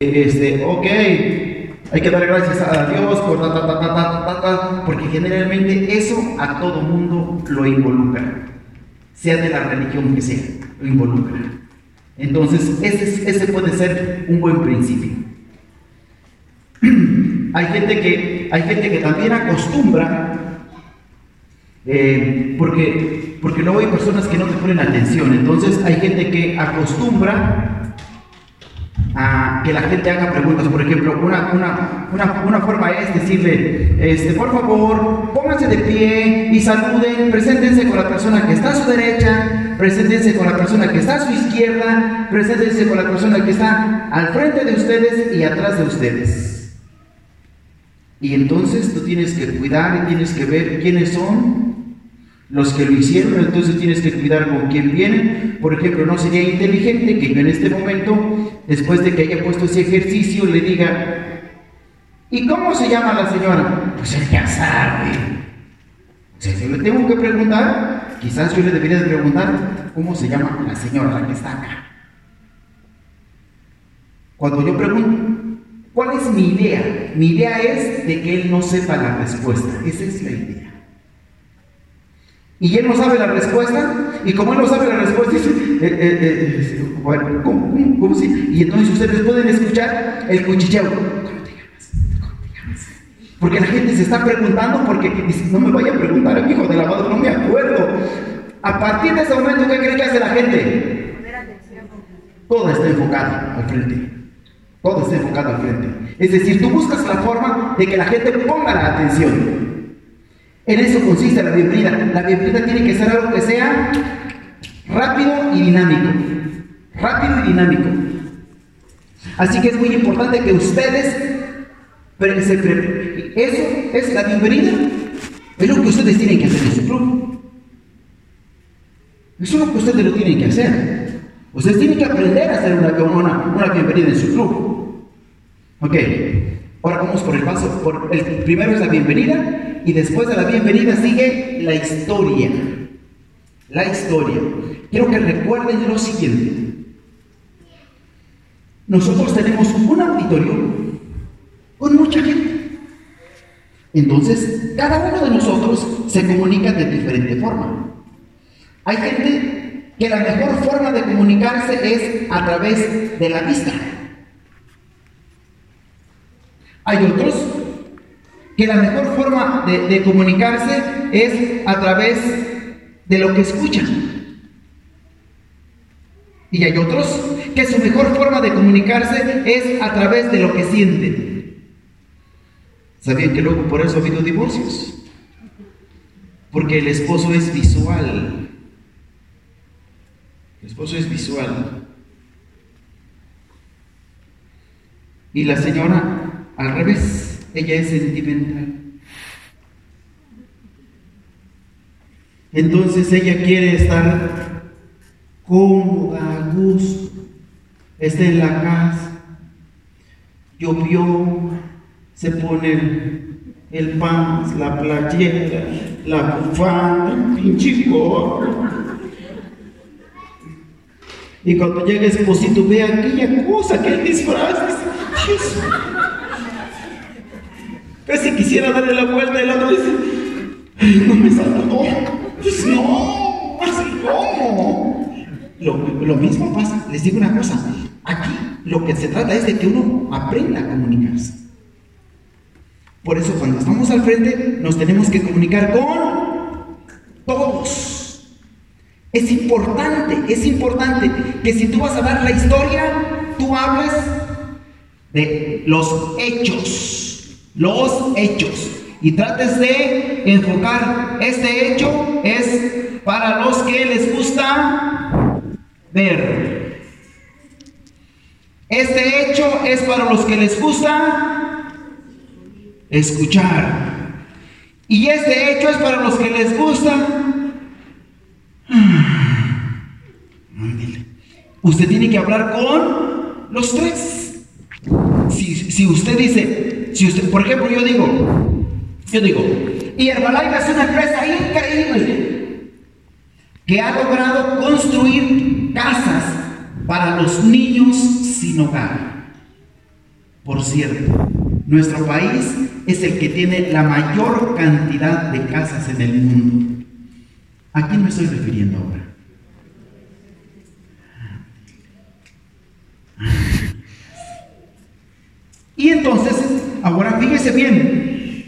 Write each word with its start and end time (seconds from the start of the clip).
este, 0.00 0.64
ok, 0.64 0.86
hay 1.90 2.00
que 2.00 2.10
dar 2.10 2.24
gracias 2.24 2.60
a 2.60 2.86
Dios 2.86 3.18
por 3.18 3.40
ta, 3.40 3.52
ta, 3.52 3.66
ta, 3.66 3.80
ta, 3.80 4.26
ta, 4.26 4.40
ta, 4.40 4.84
porque 4.86 5.08
generalmente 5.08 5.98
eso 5.98 6.36
a 6.38 6.60
todo 6.60 6.82
mundo 6.82 7.42
lo 7.48 7.66
involucra, 7.66 8.46
sea 9.12 9.38
de 9.38 9.48
la 9.48 9.64
religión 9.64 10.14
que 10.14 10.22
sea, 10.22 10.38
lo 10.80 10.86
involucra. 10.86 11.38
Entonces, 12.16 12.78
ese, 12.80 13.28
ese 13.28 13.52
puede 13.52 13.76
ser 13.76 14.26
un 14.28 14.40
buen 14.40 14.62
principio. 14.62 15.10
hay, 17.54 17.66
gente 17.66 18.00
que, 18.00 18.48
hay 18.52 18.62
gente 18.62 18.90
que 18.92 18.98
también 18.98 19.32
acostumbra, 19.32 20.60
eh, 21.86 22.54
porque, 22.56 23.36
porque 23.42 23.64
luego 23.64 23.80
hay 23.80 23.86
personas 23.88 24.28
que 24.28 24.38
no 24.38 24.44
te 24.44 24.58
ponen 24.58 24.78
atención, 24.78 25.34
entonces 25.34 25.84
hay 25.84 25.94
gente 25.94 26.30
que 26.30 26.56
acostumbra 26.56 27.74
a 29.14 29.62
que 29.64 29.72
la 29.72 29.82
gente 29.82 30.10
haga 30.10 30.32
preguntas. 30.32 30.68
Por 30.68 30.82
ejemplo, 30.82 31.18
una, 31.22 31.50
una, 31.52 32.42
una, 32.46 32.60
forma 32.60 32.90
es 32.90 33.14
decirle, 33.14 33.94
este, 33.98 34.34
por 34.34 34.52
favor, 34.52 35.32
pónganse 35.32 35.66
de 35.66 35.78
pie 35.78 36.50
y 36.52 36.60
saluden, 36.60 37.30
preséntense 37.30 37.86
con 37.88 37.96
la 37.96 38.08
persona 38.08 38.46
que 38.46 38.52
está 38.52 38.70
a 38.70 38.76
su 38.76 38.90
derecha, 38.90 39.74
preséntense 39.78 40.36
con 40.36 40.46
la 40.46 40.56
persona 40.56 40.88
que 40.88 40.98
está 40.98 41.16
a 41.16 41.26
su 41.26 41.32
izquierda, 41.32 42.28
preséntense 42.30 42.88
con 42.88 42.98
la 42.98 43.08
persona 43.08 43.44
que 43.44 43.50
está 43.50 44.08
al 44.10 44.28
frente 44.28 44.64
de 44.64 44.74
ustedes 44.74 45.36
y 45.36 45.42
atrás 45.42 45.78
de 45.78 45.84
ustedes. 45.84 46.76
Y 48.20 48.34
entonces 48.34 48.92
tú 48.94 49.00
tienes 49.00 49.34
que 49.34 49.46
cuidar 49.58 50.02
y 50.02 50.08
tienes 50.08 50.32
que 50.32 50.44
ver 50.44 50.80
quiénes 50.80 51.12
son 51.12 51.67
los 52.50 52.72
que 52.72 52.86
lo 52.86 52.92
hicieron, 52.92 53.40
entonces 53.40 53.78
tienes 53.78 54.00
que 54.00 54.12
cuidar 54.12 54.48
con 54.48 54.68
quién 54.68 54.92
vienen. 54.92 55.58
Por 55.60 55.74
ejemplo, 55.74 56.06
no 56.06 56.16
sería 56.16 56.42
inteligente 56.42 57.18
que 57.18 57.34
yo 57.34 57.40
en 57.40 57.46
este 57.48 57.68
momento, 57.68 58.62
después 58.66 59.04
de 59.04 59.14
que 59.14 59.22
haya 59.22 59.44
puesto 59.44 59.66
ese 59.66 59.82
ejercicio, 59.82 60.46
le 60.46 60.60
diga, 60.60 61.42
¿y 62.30 62.46
cómo 62.46 62.74
se 62.74 62.88
llama 62.88 63.12
la 63.12 63.30
señora? 63.30 63.94
Pues 63.96 64.14
él 64.14 64.28
ya 64.30 64.46
sabe. 64.46 65.10
O 66.38 66.40
sea, 66.40 66.54
si 66.54 66.68
le 66.68 66.78
tengo 66.78 67.06
que 67.06 67.16
preguntar, 67.16 68.16
quizás 68.20 68.56
yo 68.56 68.62
le 68.62 68.70
debería 68.70 69.00
de 69.00 69.08
preguntar, 69.08 69.90
¿cómo 69.94 70.14
se 70.14 70.28
llama 70.28 70.64
la 70.66 70.74
señora 70.74 71.20
la 71.20 71.26
que 71.26 71.32
está 71.32 71.52
acá? 71.52 71.84
Cuando 74.36 74.64
yo 74.64 74.76
pregunto, 74.76 75.60
¿cuál 75.92 76.16
es 76.16 76.30
mi 76.30 76.54
idea? 76.54 77.12
Mi 77.16 77.26
idea 77.32 77.58
es 77.58 78.06
de 78.06 78.22
que 78.22 78.40
él 78.40 78.50
no 78.50 78.62
sepa 78.62 78.96
la 78.96 79.18
respuesta. 79.18 79.68
Esa 79.84 80.04
es 80.04 80.22
la 80.22 80.30
idea. 80.30 80.67
Y 82.60 82.76
él 82.76 82.88
no 82.88 82.96
sabe 82.96 83.18
la 83.18 83.26
respuesta, 83.26 84.12
y 84.24 84.32
como 84.32 84.52
él 84.52 84.58
no 84.58 84.66
sabe 84.66 84.88
la 84.88 84.96
respuesta, 84.96 85.32
dice, 85.32 85.50
eh, 85.50 85.78
eh, 85.80 86.18
eh, 86.20 86.94
bueno, 87.02 87.42
¿cómo, 87.44 87.72
cómo, 88.00 88.14
sí? 88.16 88.48
Y 88.52 88.62
entonces 88.62 88.90
ustedes 88.90 89.20
pueden 89.20 89.48
escuchar 89.48 90.26
el 90.28 90.44
cuchicheo. 90.44 90.84
¿Cómo 90.84 91.00
te 91.44 91.52
llamas? 91.52 91.90
¿Cómo 92.20 92.32
te 92.42 92.48
llamas? 92.48 92.86
Porque 93.38 93.60
la 93.60 93.66
gente 93.66 93.94
se 93.94 94.02
está 94.02 94.24
preguntando, 94.24 94.84
porque 94.86 95.08
dice, 95.08 95.46
no 95.52 95.60
me 95.60 95.70
vaya 95.70 95.94
a 95.94 95.98
preguntar, 95.98 96.50
hijo 96.50 96.66
de 96.66 96.76
la 96.76 96.86
madre, 96.86 97.08
no 97.08 97.16
me 97.16 97.28
acuerdo. 97.28 97.88
A 98.62 98.80
partir 98.80 99.14
de 99.14 99.22
ese 99.22 99.34
momento, 99.34 99.68
¿qué 99.68 99.78
cree 99.78 99.96
que 99.96 100.02
hace 100.02 100.18
la 100.18 100.28
gente? 100.30 101.14
Todo 102.48 102.70
está 102.70 102.88
enfocado 102.88 103.56
al 103.56 103.68
frente. 103.68 104.10
Todo 104.82 105.02
está 105.02 105.16
enfocado 105.16 105.50
al 105.50 105.60
frente. 105.60 106.16
Es 106.18 106.32
decir, 106.32 106.60
tú 106.60 106.70
buscas 106.70 107.06
la 107.06 107.22
forma 107.22 107.76
de 107.78 107.86
que 107.86 107.96
la 107.96 108.06
gente 108.06 108.32
ponga 108.32 108.74
la 108.74 108.94
atención. 108.94 109.67
En 110.68 110.80
eso 110.80 111.00
consiste 111.00 111.42
la 111.42 111.50
bienvenida. 111.52 111.90
La 112.12 112.22
bienvenida 112.22 112.62
tiene 112.62 112.84
que 112.84 112.94
ser 112.94 113.08
algo 113.08 113.32
que 113.32 113.40
sea 113.40 113.90
rápido 114.86 115.56
y 115.56 115.62
dinámico. 115.62 116.10
Rápido 116.94 117.40
y 117.42 117.48
dinámico. 117.48 117.88
Así 119.38 119.62
que 119.62 119.68
es 119.68 119.76
muy 119.76 119.88
importante 119.94 120.40
que 120.40 120.52
ustedes 120.52 121.16
se 122.18 123.32
Eso 123.34 123.62
es 123.94 124.12
la 124.12 124.24
bienvenida. 124.24 124.72
Es 125.56 125.68
lo 125.68 125.74
que 125.76 125.88
ustedes 125.88 126.18
tienen 126.18 126.38
que 126.38 126.44
hacer 126.44 126.62
en 126.62 126.74
su 126.74 126.84
club. 126.84 127.40
Eso 129.40 129.54
es 129.54 129.66
lo 129.66 129.72
que 129.72 129.78
ustedes 129.78 130.04
lo 130.04 130.12
tienen 130.12 130.38
que 130.38 130.44
hacer. 130.44 131.20
Ustedes 131.54 131.78
tienen 131.78 131.96
que 131.96 132.04
aprender 132.04 132.50
a 132.50 132.58
hacer 132.58 132.74
una, 132.74 133.52
una, 133.56 133.72
bienvenida 133.72 134.08
en 134.08 134.16
su 134.20 134.34
club. 134.34 135.08
Ok. 135.80 135.96
Ahora 136.82 136.98
vamos 136.98 137.22
por 137.22 137.34
el 137.34 137.42
paso. 137.42 137.68
Por 137.82 138.08
el 138.12 138.24
primero 138.44 138.72
es 138.72 138.80
la 138.80 138.88
bienvenida 138.88 139.82
y 139.84 139.92
después 139.92 140.28
de 140.28 140.36
la 140.36 140.44
bienvenida 140.44 140.96
sigue 140.96 141.60
la 141.62 141.74
historia. 141.74 142.50
La 143.68 143.84
historia. 143.84 144.40
Quiero 144.90 145.10
que 145.10 145.18
recuerden 145.18 145.88
lo 145.88 145.98
siguiente. 145.98 146.68
Nosotros 148.86 149.34
tenemos 149.34 149.68
un 149.68 150.00
auditorio 150.00 150.54
con 151.76 151.96
mucha 151.96 152.22
gente. 152.22 152.78
Entonces, 153.92 154.72
cada 154.76 155.08
uno 155.08 155.24
de 155.24 155.30
nosotros 155.30 155.86
se 156.08 156.26
comunica 156.26 156.72
de 156.72 156.90
diferente 156.90 157.36
forma. 157.36 157.92
Hay 158.84 158.96
gente 158.96 159.92
que 159.98 160.08
la 160.08 160.16
mejor 160.16 160.64
forma 160.64 160.92
de 160.92 161.02
comunicarse 161.02 161.78
es 161.82 162.30
a 162.30 162.46
través 162.46 163.18
de 163.18 163.28
la 163.28 163.42
vista. 163.42 163.72
Hay 166.88 167.04
otros 167.04 167.34
que 168.56 168.66
la 168.66 168.76
mejor 168.76 169.14
forma 169.14 169.66
de, 169.66 170.02
comunicarse 170.02 170.82
es 171.12 171.66
a 171.66 171.78
través 171.80 172.18
de 173.04 173.18
lo 173.18 173.34
que 173.34 173.42
escuchan. 173.42 174.48
Y 176.50 176.64
hay 176.64 176.78
otros 176.78 177.06
que 177.54 177.66
su 177.66 177.78
mejor 177.78 178.16
forma 178.16 178.40
de 178.40 178.54
comunicarse 178.54 179.42
es 179.44 179.82
a 179.82 179.92
través 179.92 180.32
de 180.32 180.38
lo 180.38 180.54
que 180.54 180.64
sienten. 180.64 181.74
¿Sabían 183.00 183.34
que 183.34 183.42
luego 183.42 183.64
por 183.64 183.82
eso 183.82 183.98
ha 183.98 184.00
habido 184.00 184.22
divorcios? 184.22 184.94
Porque 186.50 186.78
el 186.78 186.88
esposo 186.88 187.34
es 187.34 187.52
visual. 187.52 188.48
El 190.62 190.66
esposo 190.66 190.96
es 190.96 191.10
visual. 191.10 191.86
Y 195.34 195.44
la 195.44 195.58
señora 195.58 196.27
al 196.58 196.74
revés. 196.74 197.46
Ella 197.54 197.76
es 197.76 197.88
sentimental. 197.88 198.74
Entonces 202.52 203.12
ella 203.12 203.42
quiere 203.42 203.76
estar 203.76 204.62
cómoda, 205.46 206.18
a 206.18 206.54
gusto, 206.54 207.10
está 207.98 208.24
en 208.24 208.38
la 208.38 208.62
casa, 208.62 209.22
llovió, 210.58 211.50
se 212.14 212.30
pone 212.32 213.22
el 213.70 213.90
pan, 213.98 214.58
la 214.58 214.80
playera, 214.80 215.64
la 216.06 216.38
bufanda, 216.38 217.12
el 217.12 217.42
pinche 217.42 217.86
Y 221.44 221.56
cuando 221.56 221.86
llega 221.86 222.06
esposito, 222.06 222.66
ve 222.66 222.82
aquella 222.82 223.46
cosa, 223.46 223.80
que 223.80 223.88
el 223.88 224.04
disfraz. 224.04 224.78
Casi 228.08 228.30
quisiera 228.32 228.72
darle 228.72 228.94
la 228.94 229.04
vuelta 229.04 229.38
y 229.38 229.42
el 229.42 229.50
otro 229.50 229.68
dice, 229.68 231.06
no 231.06 231.14
me 231.14 231.28
no, 231.28 231.80
pues 232.42 232.66
no, 232.66 233.58
así 233.60 234.00
cómo. 234.02 235.14
Lo, 235.60 235.76
lo 235.76 236.16
mismo 236.16 236.54
pasa, 236.54 236.86
les 236.90 237.02
digo 237.02 237.18
una 237.18 237.36
cosa, 237.36 237.62
aquí 238.04 238.30
lo 238.64 238.82
que 238.86 238.96
se 238.96 239.08
trata 239.08 239.34
es 239.34 239.44
de 239.44 239.58
que 239.58 239.66
uno 239.66 240.08
aprenda 240.10 240.60
a 240.60 240.68
comunicarse. 240.68 241.34
Por 243.04 243.18
eso 243.18 243.34
cuando 243.34 243.58
estamos 243.58 243.90
al 243.90 244.02
frente 244.02 244.58
nos 244.62 244.78
tenemos 244.78 245.10
que 245.10 245.20
comunicar 245.20 245.72
con 245.72 246.78
todos. 247.26 248.38
Es 249.12 249.30
importante, 249.30 250.32
es 250.32 250.46
importante 250.46 251.10
que 251.44 251.52
si 251.52 251.68
tú 251.68 251.80
vas 251.80 251.94
a 251.96 252.00
dar 252.00 252.24
la 252.24 252.30
historia, 252.30 253.34
tú 253.38 253.54
hables 253.54 253.92
de 255.12 255.64
los 255.66 256.16
hechos 256.18 256.97
los 257.58 258.16
hechos. 258.16 258.70
Y 259.00 259.12
trates 259.12 259.60
de 259.60 260.22
enfocar, 260.26 261.18
este 261.20 261.72
hecho 261.72 262.20
es 262.24 263.00
para 263.04 263.44
los 263.44 263.58
que 263.58 263.84
les 263.84 264.16
gusta 264.16 265.40
ver. 265.92 266.82
Este 268.68 269.30
hecho 269.30 269.60
es 269.64 269.82
para 269.82 270.10
los 270.12 270.24
que 270.24 270.36
les 270.36 270.60
gusta 270.60 271.72
escuchar. 272.90 273.88
Y 274.88 275.08
este 275.08 275.52
hecho 275.52 275.68
es 275.68 275.76
para 275.76 276.02
los 276.02 276.16
que 276.16 276.30
les 276.30 276.58
gusta... 276.58 277.24
Usted 281.62 281.88
tiene 281.88 282.08
que 282.08 282.18
hablar 282.18 282.52
con 282.52 283.48
los 283.50 283.74
tres. 283.74 284.27
Si, 285.30 285.54
si 285.54 285.86
usted 285.86 286.18
dice, 286.18 286.90
si 286.94 287.06
usted, 287.06 287.30
por 287.30 287.42
ejemplo, 287.42 287.68
yo 287.70 287.82
digo, 287.84 288.66
yo 289.10 289.20
digo, 289.20 289.44
y 289.96 290.08
Herbalife 290.08 290.56
es 290.56 290.74
una 290.74 290.84
empresa 290.84 291.26
increíble 291.26 292.70
que 293.66 293.80
ha 293.80 294.02
logrado 294.02 294.60
construir 294.60 295.72
casas 295.74 296.24
para 296.86 297.20
los 297.20 297.44
niños 297.44 297.96
sin 297.96 298.60
hogar. 298.60 299.32
Por 300.44 300.64
cierto, 300.64 301.28
nuestro 301.66 302.06
país 302.06 302.54
es 302.86 303.02
el 303.02 303.18
que 303.18 303.28
tiene 303.28 303.70
la 303.70 303.82
mayor 303.82 304.54
cantidad 304.56 305.30
de 305.30 305.44
casas 305.46 305.88
en 305.90 306.00
el 306.00 306.14
mundo. 306.14 306.84
¿A 307.74 307.86
quién 307.88 308.02
me 308.02 308.08
estoy 308.08 308.26
refiriendo 308.26 308.78
ahora? 308.78 309.07
Y 315.78 315.90
entonces, 315.90 316.34
ahora 316.82 317.18
fíjese 317.18 317.52
bien, 317.52 318.44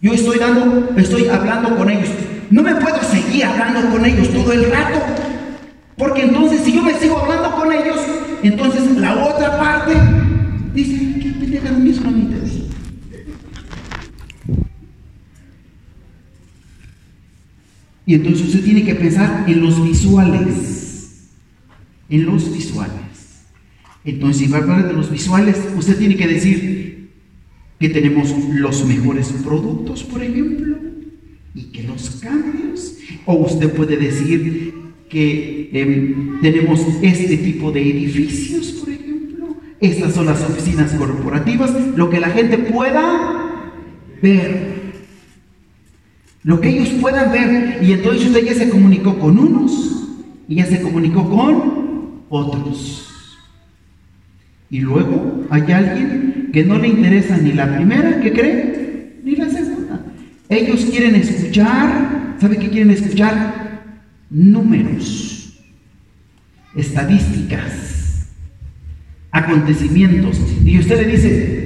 yo 0.00 0.14
estoy 0.14 0.38
dando, 0.38 0.90
estoy 0.96 1.28
hablando 1.28 1.76
con 1.76 1.90
ellos. 1.90 2.08
No 2.50 2.62
me 2.62 2.74
puedo 2.74 3.00
seguir 3.02 3.44
hablando 3.44 3.90
con 3.90 4.04
ellos 4.04 4.30
todo 4.30 4.52
el 4.52 4.70
rato, 4.70 4.98
porque 5.98 6.22
entonces 6.22 6.62
si 6.64 6.72
yo 6.72 6.82
me 6.82 6.94
sigo 6.94 7.18
hablando 7.18 7.54
con 7.54 7.70
ellos, 7.70 8.00
entonces 8.42 8.96
la 8.96 9.14
otra 9.26 9.58
parte 9.58 9.92
dice, 10.74 10.98
¿qué 11.20 11.70
mismo 11.70 12.08
a 12.08 12.12
mí? 12.12 12.30
Y 18.06 18.14
entonces 18.14 18.48
usted 18.48 18.64
tiene 18.64 18.84
que 18.84 18.94
pensar 18.94 19.44
en 19.46 19.62
los 19.62 19.82
visuales, 19.82 21.30
en 22.08 22.26
los 22.26 22.52
visuales. 22.52 23.03
Entonces, 24.04 24.42
si 24.42 24.52
va 24.52 24.58
a 24.58 24.62
hablar 24.62 24.86
de 24.86 24.92
los 24.92 25.10
visuales, 25.10 25.56
usted 25.76 25.96
tiene 25.96 26.16
que 26.16 26.26
decir 26.26 27.08
que 27.78 27.88
tenemos 27.88 28.32
los 28.52 28.84
mejores 28.86 29.28
productos, 29.44 30.04
por 30.04 30.22
ejemplo, 30.22 30.76
y 31.54 31.62
que 31.64 31.84
los 31.84 32.10
cambios. 32.20 32.98
O 33.24 33.34
usted 33.34 33.70
puede 33.72 33.96
decir 33.96 34.74
que 35.08 35.70
em, 35.72 36.40
tenemos 36.40 36.80
este 37.02 37.36
tipo 37.38 37.72
de 37.72 37.80
edificios, 37.80 38.72
por 38.72 38.90
ejemplo. 38.90 39.56
Estas 39.80 40.14
son 40.14 40.26
las 40.26 40.42
oficinas 40.42 40.92
corporativas, 40.92 41.72
lo 41.96 42.10
que 42.10 42.20
la 42.20 42.30
gente 42.30 42.58
pueda 42.58 43.72
ver. 44.22 44.74
Lo 46.42 46.60
que 46.60 46.68
ellos 46.68 46.90
puedan 47.00 47.32
ver. 47.32 47.82
Y 47.82 47.92
entonces 47.92 48.26
usted 48.26 48.44
ya 48.44 48.54
se 48.54 48.68
comunicó 48.68 49.18
con 49.18 49.38
unos 49.38 50.08
y 50.46 50.56
ya 50.56 50.66
se 50.66 50.80
comunicó 50.82 51.28
con 51.28 52.24
otros. 52.28 53.03
Y 54.70 54.80
luego 54.80 55.44
hay 55.50 55.70
alguien 55.72 56.50
que 56.52 56.64
no 56.64 56.78
le 56.78 56.88
interesa 56.88 57.36
ni 57.36 57.52
la 57.52 57.76
primera, 57.76 58.20
¿qué 58.20 58.32
cree? 58.32 59.20
Ni 59.22 59.36
la 59.36 59.48
segunda. 59.48 60.04
Ellos 60.48 60.86
quieren 60.90 61.14
escuchar, 61.14 62.36
¿sabe 62.40 62.58
qué 62.58 62.68
quieren 62.68 62.90
escuchar? 62.90 63.82
Números, 64.30 65.60
estadísticas, 66.76 68.28
acontecimientos. 69.30 70.40
Y 70.64 70.78
usted 70.78 71.02
le 71.02 71.12
dice, 71.12 71.64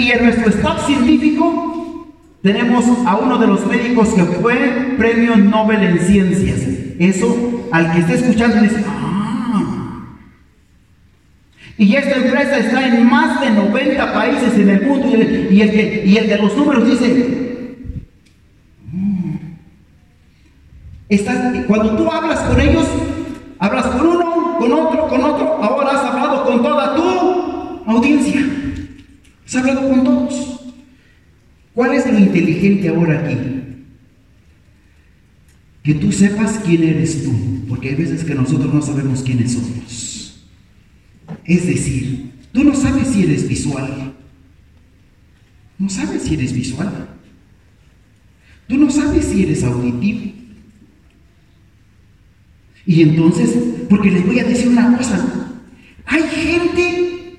y 0.00 0.10
en 0.12 0.24
nuestro 0.24 0.48
stock 0.48 0.86
científico 0.86 2.08
tenemos 2.42 2.84
a 3.06 3.16
uno 3.16 3.36
de 3.38 3.46
los 3.46 3.66
médicos 3.66 4.08
que 4.10 4.22
fue 4.22 4.94
premio 4.96 5.36
Nobel 5.36 5.82
en 5.82 5.98
ciencias. 5.98 6.60
Eso, 6.98 7.68
al 7.70 7.92
que 7.92 8.00
esté 8.00 8.14
escuchando, 8.14 8.62
dice, 8.62 8.82
y 11.80 11.96
esta 11.96 12.14
empresa 12.16 12.58
está 12.58 12.86
en 12.88 13.06
más 13.08 13.40
de 13.40 13.52
90 13.52 14.12
países 14.12 14.52
en 14.52 14.68
el 14.68 14.82
mundo 14.82 15.16
y 15.50 15.62
el, 15.62 16.28
de 16.28 16.36
los 16.36 16.54
números 16.54 16.86
dice, 16.86 17.78
mm". 18.92 19.36
cuando 21.66 21.96
tú 21.96 22.12
hablas 22.12 22.40
con 22.40 22.60
ellos, 22.60 22.86
hablas 23.58 23.86
con 23.86 24.06
uno, 24.06 24.58
con 24.58 24.72
otro, 24.74 25.08
con 25.08 25.24
otro, 25.24 25.46
ahora 25.64 25.92
has 25.92 26.04
hablado 26.04 26.44
con 26.44 26.62
toda 26.62 26.94
tu 26.96 27.90
audiencia. 27.90 28.46
Has 29.46 29.56
hablado 29.56 29.88
con 29.88 30.04
todos. 30.04 30.60
¿Cuál 31.74 31.94
es 31.94 32.12
lo 32.12 32.18
inteligente 32.18 32.90
ahora 32.90 33.20
aquí? 33.20 33.38
Que 35.82 35.94
tú 35.94 36.12
sepas 36.12 36.60
quién 36.62 36.82
eres 36.82 37.24
tú, 37.24 37.32
porque 37.70 37.88
hay 37.88 37.94
veces 37.94 38.22
que 38.22 38.34
nosotros 38.34 38.74
no 38.74 38.82
sabemos 38.82 39.22
quiénes 39.22 39.54
somos. 39.54 40.29
Es 41.44 41.66
decir, 41.66 42.32
tú 42.52 42.64
no 42.64 42.74
sabes 42.74 43.08
si 43.08 43.24
eres 43.24 43.48
visual. 43.48 44.14
No 45.78 45.88
sabes 45.88 46.22
si 46.22 46.34
eres 46.34 46.52
visual. 46.52 47.08
Tú 48.66 48.76
no 48.76 48.90
sabes 48.90 49.24
si 49.24 49.42
eres 49.42 49.64
auditivo. 49.64 50.32
Y 52.86 53.02
entonces, 53.02 53.56
porque 53.88 54.10
les 54.10 54.26
voy 54.26 54.38
a 54.40 54.44
decir 54.44 54.68
una 54.68 54.96
cosa, 54.96 55.24
hay 56.06 56.22
gente 56.22 57.36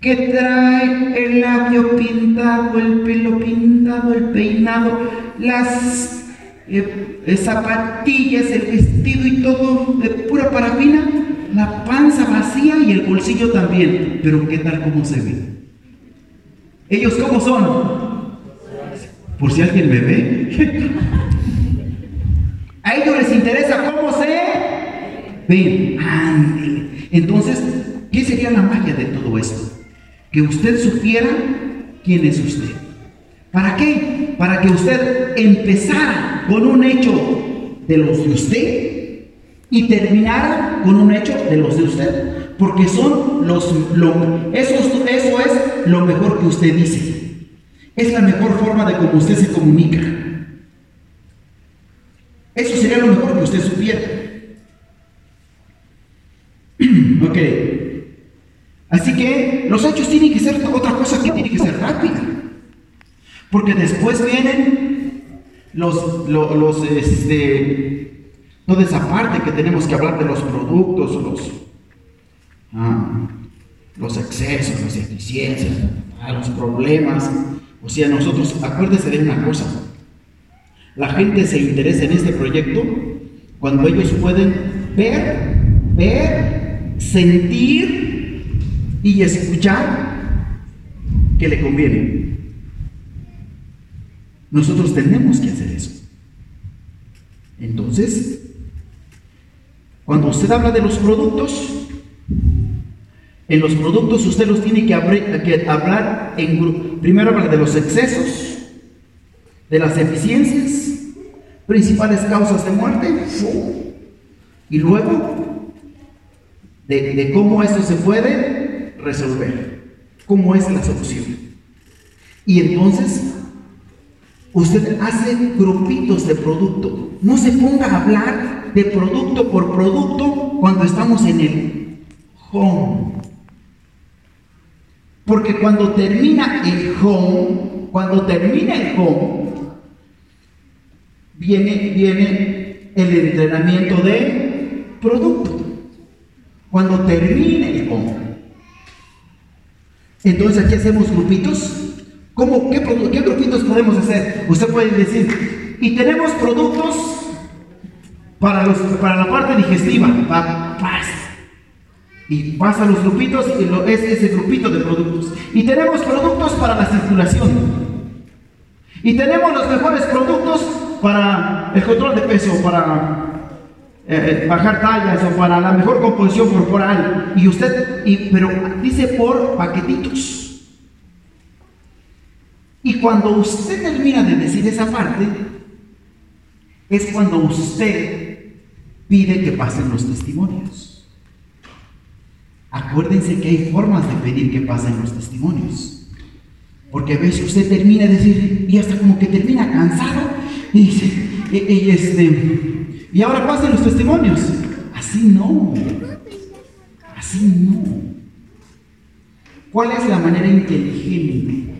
que 0.00 0.16
trae 0.16 1.24
el 1.24 1.40
labio 1.40 1.96
pintado, 1.96 2.78
el 2.78 3.00
pelo 3.02 3.38
pintado, 3.38 4.14
el 4.14 4.24
peinado, 4.30 5.10
las 5.38 6.24
eh, 6.68 7.36
zapatillas, 7.36 8.50
el 8.50 8.62
vestido 8.62 9.26
y 9.26 9.42
todo 9.42 9.94
de 10.02 10.08
pura 10.10 10.50
parafina, 10.50 11.08
la 11.54 11.84
panza 11.84 12.24
vacía 12.24 12.76
y 12.78 12.92
el 12.92 13.02
bolsillo 13.02 13.50
también. 13.50 14.20
Pero 14.22 14.48
¿qué 14.48 14.58
tal 14.58 14.82
cómo 14.82 15.04
se 15.04 15.20
ve? 15.20 15.34
¿Ellos 16.88 17.14
cómo 17.14 17.40
son? 17.40 18.32
Por 19.38 19.52
si 19.52 19.62
alguien 19.62 19.88
me 19.88 19.98
ve. 19.98 20.90
A 22.82 22.96
ellos 22.96 23.16
les 23.16 23.32
interesa 23.32 23.92
cómo 23.92 24.12
se 24.12 24.26
ven. 24.26 25.98
Entonces, 27.10 27.62
¿qué 28.10 28.24
sería 28.24 28.50
la 28.50 28.62
magia 28.62 28.94
de 28.94 29.04
todo 29.06 29.38
esto? 29.38 29.78
Que 30.30 30.42
usted 30.42 30.78
supiera 30.78 31.28
quién 32.04 32.24
es 32.26 32.38
usted. 32.38 32.70
¿Para 33.50 33.76
qué? 33.76 34.34
Para 34.38 34.60
que 34.60 34.68
usted 34.68 35.36
empezara 35.36 36.44
con 36.48 36.66
un 36.66 36.82
hecho 36.84 37.78
de 37.86 37.96
los 37.98 38.24
de 38.24 38.30
usted 38.30 38.91
y 39.72 39.88
terminar 39.88 40.82
con 40.84 40.96
un 40.96 41.10
hecho 41.12 41.32
de 41.32 41.56
los 41.56 41.78
de 41.78 41.82
usted. 41.84 42.56
Porque 42.58 42.86
son 42.86 43.48
los, 43.48 43.72
lo, 43.96 44.52
eso, 44.52 44.74
eso 44.74 45.40
es 45.40 45.86
lo 45.86 46.04
mejor 46.04 46.38
que 46.38 46.46
usted 46.46 46.74
dice. 46.74 47.48
Es 47.96 48.12
la 48.12 48.20
mejor 48.20 48.58
forma 48.58 48.84
de 48.84 48.98
cómo 48.98 49.14
usted 49.14 49.34
se 49.34 49.50
comunica. 49.50 50.00
Eso 52.54 52.76
sería 52.76 52.98
lo 52.98 53.06
mejor 53.06 53.38
que 53.38 53.44
usted 53.44 53.62
supiera. 53.62 54.00
ok. 57.30 57.38
Así 58.90 59.16
que 59.16 59.68
los 59.70 59.82
hechos 59.86 60.10
tienen 60.10 60.34
que 60.34 60.40
ser 60.40 60.62
otra 60.66 60.92
cosa 60.92 61.22
que 61.22 61.30
tiene 61.30 61.48
que 61.48 61.58
ser 61.58 61.80
rápida. 61.80 62.20
Porque 63.50 63.72
después 63.72 64.22
vienen 64.22 65.22
los, 65.72 66.28
los, 66.28 66.56
los 66.56 66.84
este, 66.90 68.01
Toda 68.66 68.82
esa 68.82 69.08
parte 69.08 69.42
que 69.42 69.52
tenemos 69.52 69.86
que 69.86 69.94
hablar 69.94 70.18
de 70.18 70.24
los 70.24 70.40
productos, 70.40 71.22
los, 71.22 71.52
ah, 72.74 73.28
los 73.96 74.16
excesos, 74.16 74.80
las 74.80 74.96
eficiencias, 74.96 75.72
ah, 76.20 76.32
los 76.32 76.48
problemas. 76.50 77.30
O 77.82 77.88
sea, 77.88 78.08
nosotros, 78.08 78.54
acuérdense 78.62 79.10
de 79.10 79.18
una 79.18 79.44
cosa, 79.44 79.64
la 80.94 81.08
gente 81.14 81.46
se 81.46 81.58
interesa 81.58 82.04
en 82.04 82.12
este 82.12 82.32
proyecto 82.32 82.82
cuando 83.58 83.88
ellos 83.88 84.10
pueden 84.20 84.54
ver, 84.96 85.56
ver, 85.94 86.92
sentir 86.98 88.60
y 89.02 89.22
escuchar 89.22 90.20
que 91.38 91.48
le 91.48 91.60
conviene. 91.60 92.36
Nosotros 94.50 94.94
tenemos 94.94 95.40
que 95.40 95.50
hacer 95.50 95.70
eso. 95.72 95.90
Entonces, 97.58 98.41
cuando 100.12 100.28
usted 100.28 100.50
habla 100.50 100.70
de 100.70 100.82
los 100.82 100.98
productos, 100.98 101.86
en 103.48 103.60
los 103.60 103.74
productos 103.76 104.26
usted 104.26 104.46
los 104.46 104.62
tiene 104.62 104.84
que, 104.84 104.92
hablar 104.92 106.34
en 106.36 106.60
grupo. 106.60 107.00
Primero 107.00 107.30
habla 107.30 107.48
de 107.48 107.56
los 107.56 107.74
excesos, 107.74 108.58
de 109.70 109.78
las 109.78 109.96
eficiencias, 109.96 111.14
principales 111.66 112.20
causas 112.28 112.62
de 112.62 112.72
muerte, 112.72 113.08
y 114.68 114.78
luego 114.80 115.72
de, 116.86 117.14
de 117.14 117.32
cómo 117.32 117.62
esto 117.62 117.82
se 117.82 117.94
puede 117.94 118.92
resolver, 118.98 119.80
cómo 120.26 120.54
es 120.54 120.70
la 120.70 120.84
solución. 120.84 121.38
Y 122.44 122.60
entonces 122.60 123.32
usted 124.52 125.00
hace 125.00 125.34
grupitos 125.56 126.26
de 126.26 126.34
producto. 126.34 127.12
No 127.22 127.38
se 127.38 127.52
ponga 127.52 127.86
a 127.86 128.02
hablar 128.02 128.61
de 128.74 128.84
producto 128.86 129.50
por 129.50 129.74
producto 129.74 130.58
cuando 130.60 130.84
estamos 130.84 131.24
en 131.26 131.40
el 131.40 131.98
home. 132.50 133.12
Porque 135.24 135.58
cuando 135.58 135.92
termina 135.92 136.62
el 136.68 136.94
home, 137.02 137.88
cuando 137.90 138.26
termina 138.26 138.74
el 138.74 138.98
home, 138.98 139.52
viene, 141.34 141.92
viene 141.94 142.90
el 142.94 143.18
entrenamiento 143.18 143.96
de 144.02 144.84
producto. 145.00 145.60
Cuando 146.70 147.00
termine 147.00 147.80
el 147.80 147.92
home. 147.92 148.16
Entonces 150.24 150.64
aquí 150.64 150.74
hacemos 150.74 151.10
grupitos. 151.10 151.78
¿Cómo, 152.34 152.70
qué, 152.70 152.80
qué, 152.80 153.20
grupitos 153.20 153.62
podemos 153.64 153.96
hacer? 153.98 154.46
Usted 154.48 154.68
puede 154.68 154.90
decir, 154.90 155.76
y 155.80 155.94
tenemos 155.94 156.30
productos 156.32 157.21
para, 158.42 158.66
los, 158.66 158.76
para 159.00 159.16
la 159.16 159.28
parte 159.28 159.54
digestiva, 159.54 160.08
para 160.28 160.76
paz. 160.76 161.06
Y 162.28 162.56
pasa 162.56 162.84
los 162.84 163.00
grupitos 163.00 163.46
y 163.46 163.90
es 163.90 164.00
ese 164.02 164.28
grupito 164.34 164.68
de 164.68 164.80
productos. 164.80 165.32
Y 165.54 165.62
tenemos 165.62 166.00
productos 166.00 166.52
para 166.54 166.74
la 166.74 166.86
circulación. 166.86 167.50
Y 169.04 169.16
tenemos 169.16 169.52
los 169.52 169.68
mejores 169.68 170.02
productos 170.06 170.60
para 171.00 171.70
el 171.72 171.84
control 171.84 172.16
de 172.16 172.22
peso, 172.22 172.60
para 172.64 173.26
eh, 174.08 174.46
bajar 174.48 174.80
tallas 174.80 175.22
o 175.22 175.36
para 175.36 175.60
la 175.60 175.72
mejor 175.72 176.00
composición 176.00 176.50
corporal. 176.50 177.34
Y 177.36 177.46
usted, 177.46 178.02
pero 178.32 178.50
dice 178.82 179.06
por 179.16 179.56
paquetitos. 179.56 180.66
Y 182.82 182.94
cuando 182.94 183.36
usted 183.36 183.82
termina 183.82 184.24
de 184.24 184.34
decir 184.34 184.66
esa 184.66 184.86
parte, 184.86 185.28
es 186.90 187.06
cuando 187.12 187.36
usted 187.38 188.21
pide 189.12 189.44
que 189.44 189.52
pasen 189.52 189.90
los 189.90 190.06
testimonios. 190.06 191.06
Acuérdense 192.70 193.38
que 193.38 193.48
hay 193.48 193.70
formas 193.70 194.08
de 194.08 194.14
pedir 194.14 194.50
que 194.50 194.62
pasen 194.62 195.02
los 195.02 195.12
testimonios. 195.12 196.08
Porque 196.90 197.12
a 197.12 197.18
veces 197.18 197.44
usted 197.44 197.68
termina 197.68 198.06
de 198.06 198.14
decir, 198.16 198.66
y 198.70 198.78
hasta 198.78 198.96
como 198.96 199.18
que 199.18 199.26
termina 199.26 199.70
cansado, 199.70 200.30
y 200.72 200.86
dice, 200.86 201.28
y 201.52 201.90
este, 201.90 203.08
y 203.12 203.20
ahora 203.20 203.46
pasen 203.46 203.72
los 203.72 203.84
testimonios. 203.84 204.40
Así 204.94 205.24
no. 205.24 205.74
Así 207.14 207.66
no. 207.68 207.84
¿Cuál 209.72 209.92
es 209.92 210.08
la 210.08 210.20
manera 210.20 210.48
inteligente? 210.48 211.74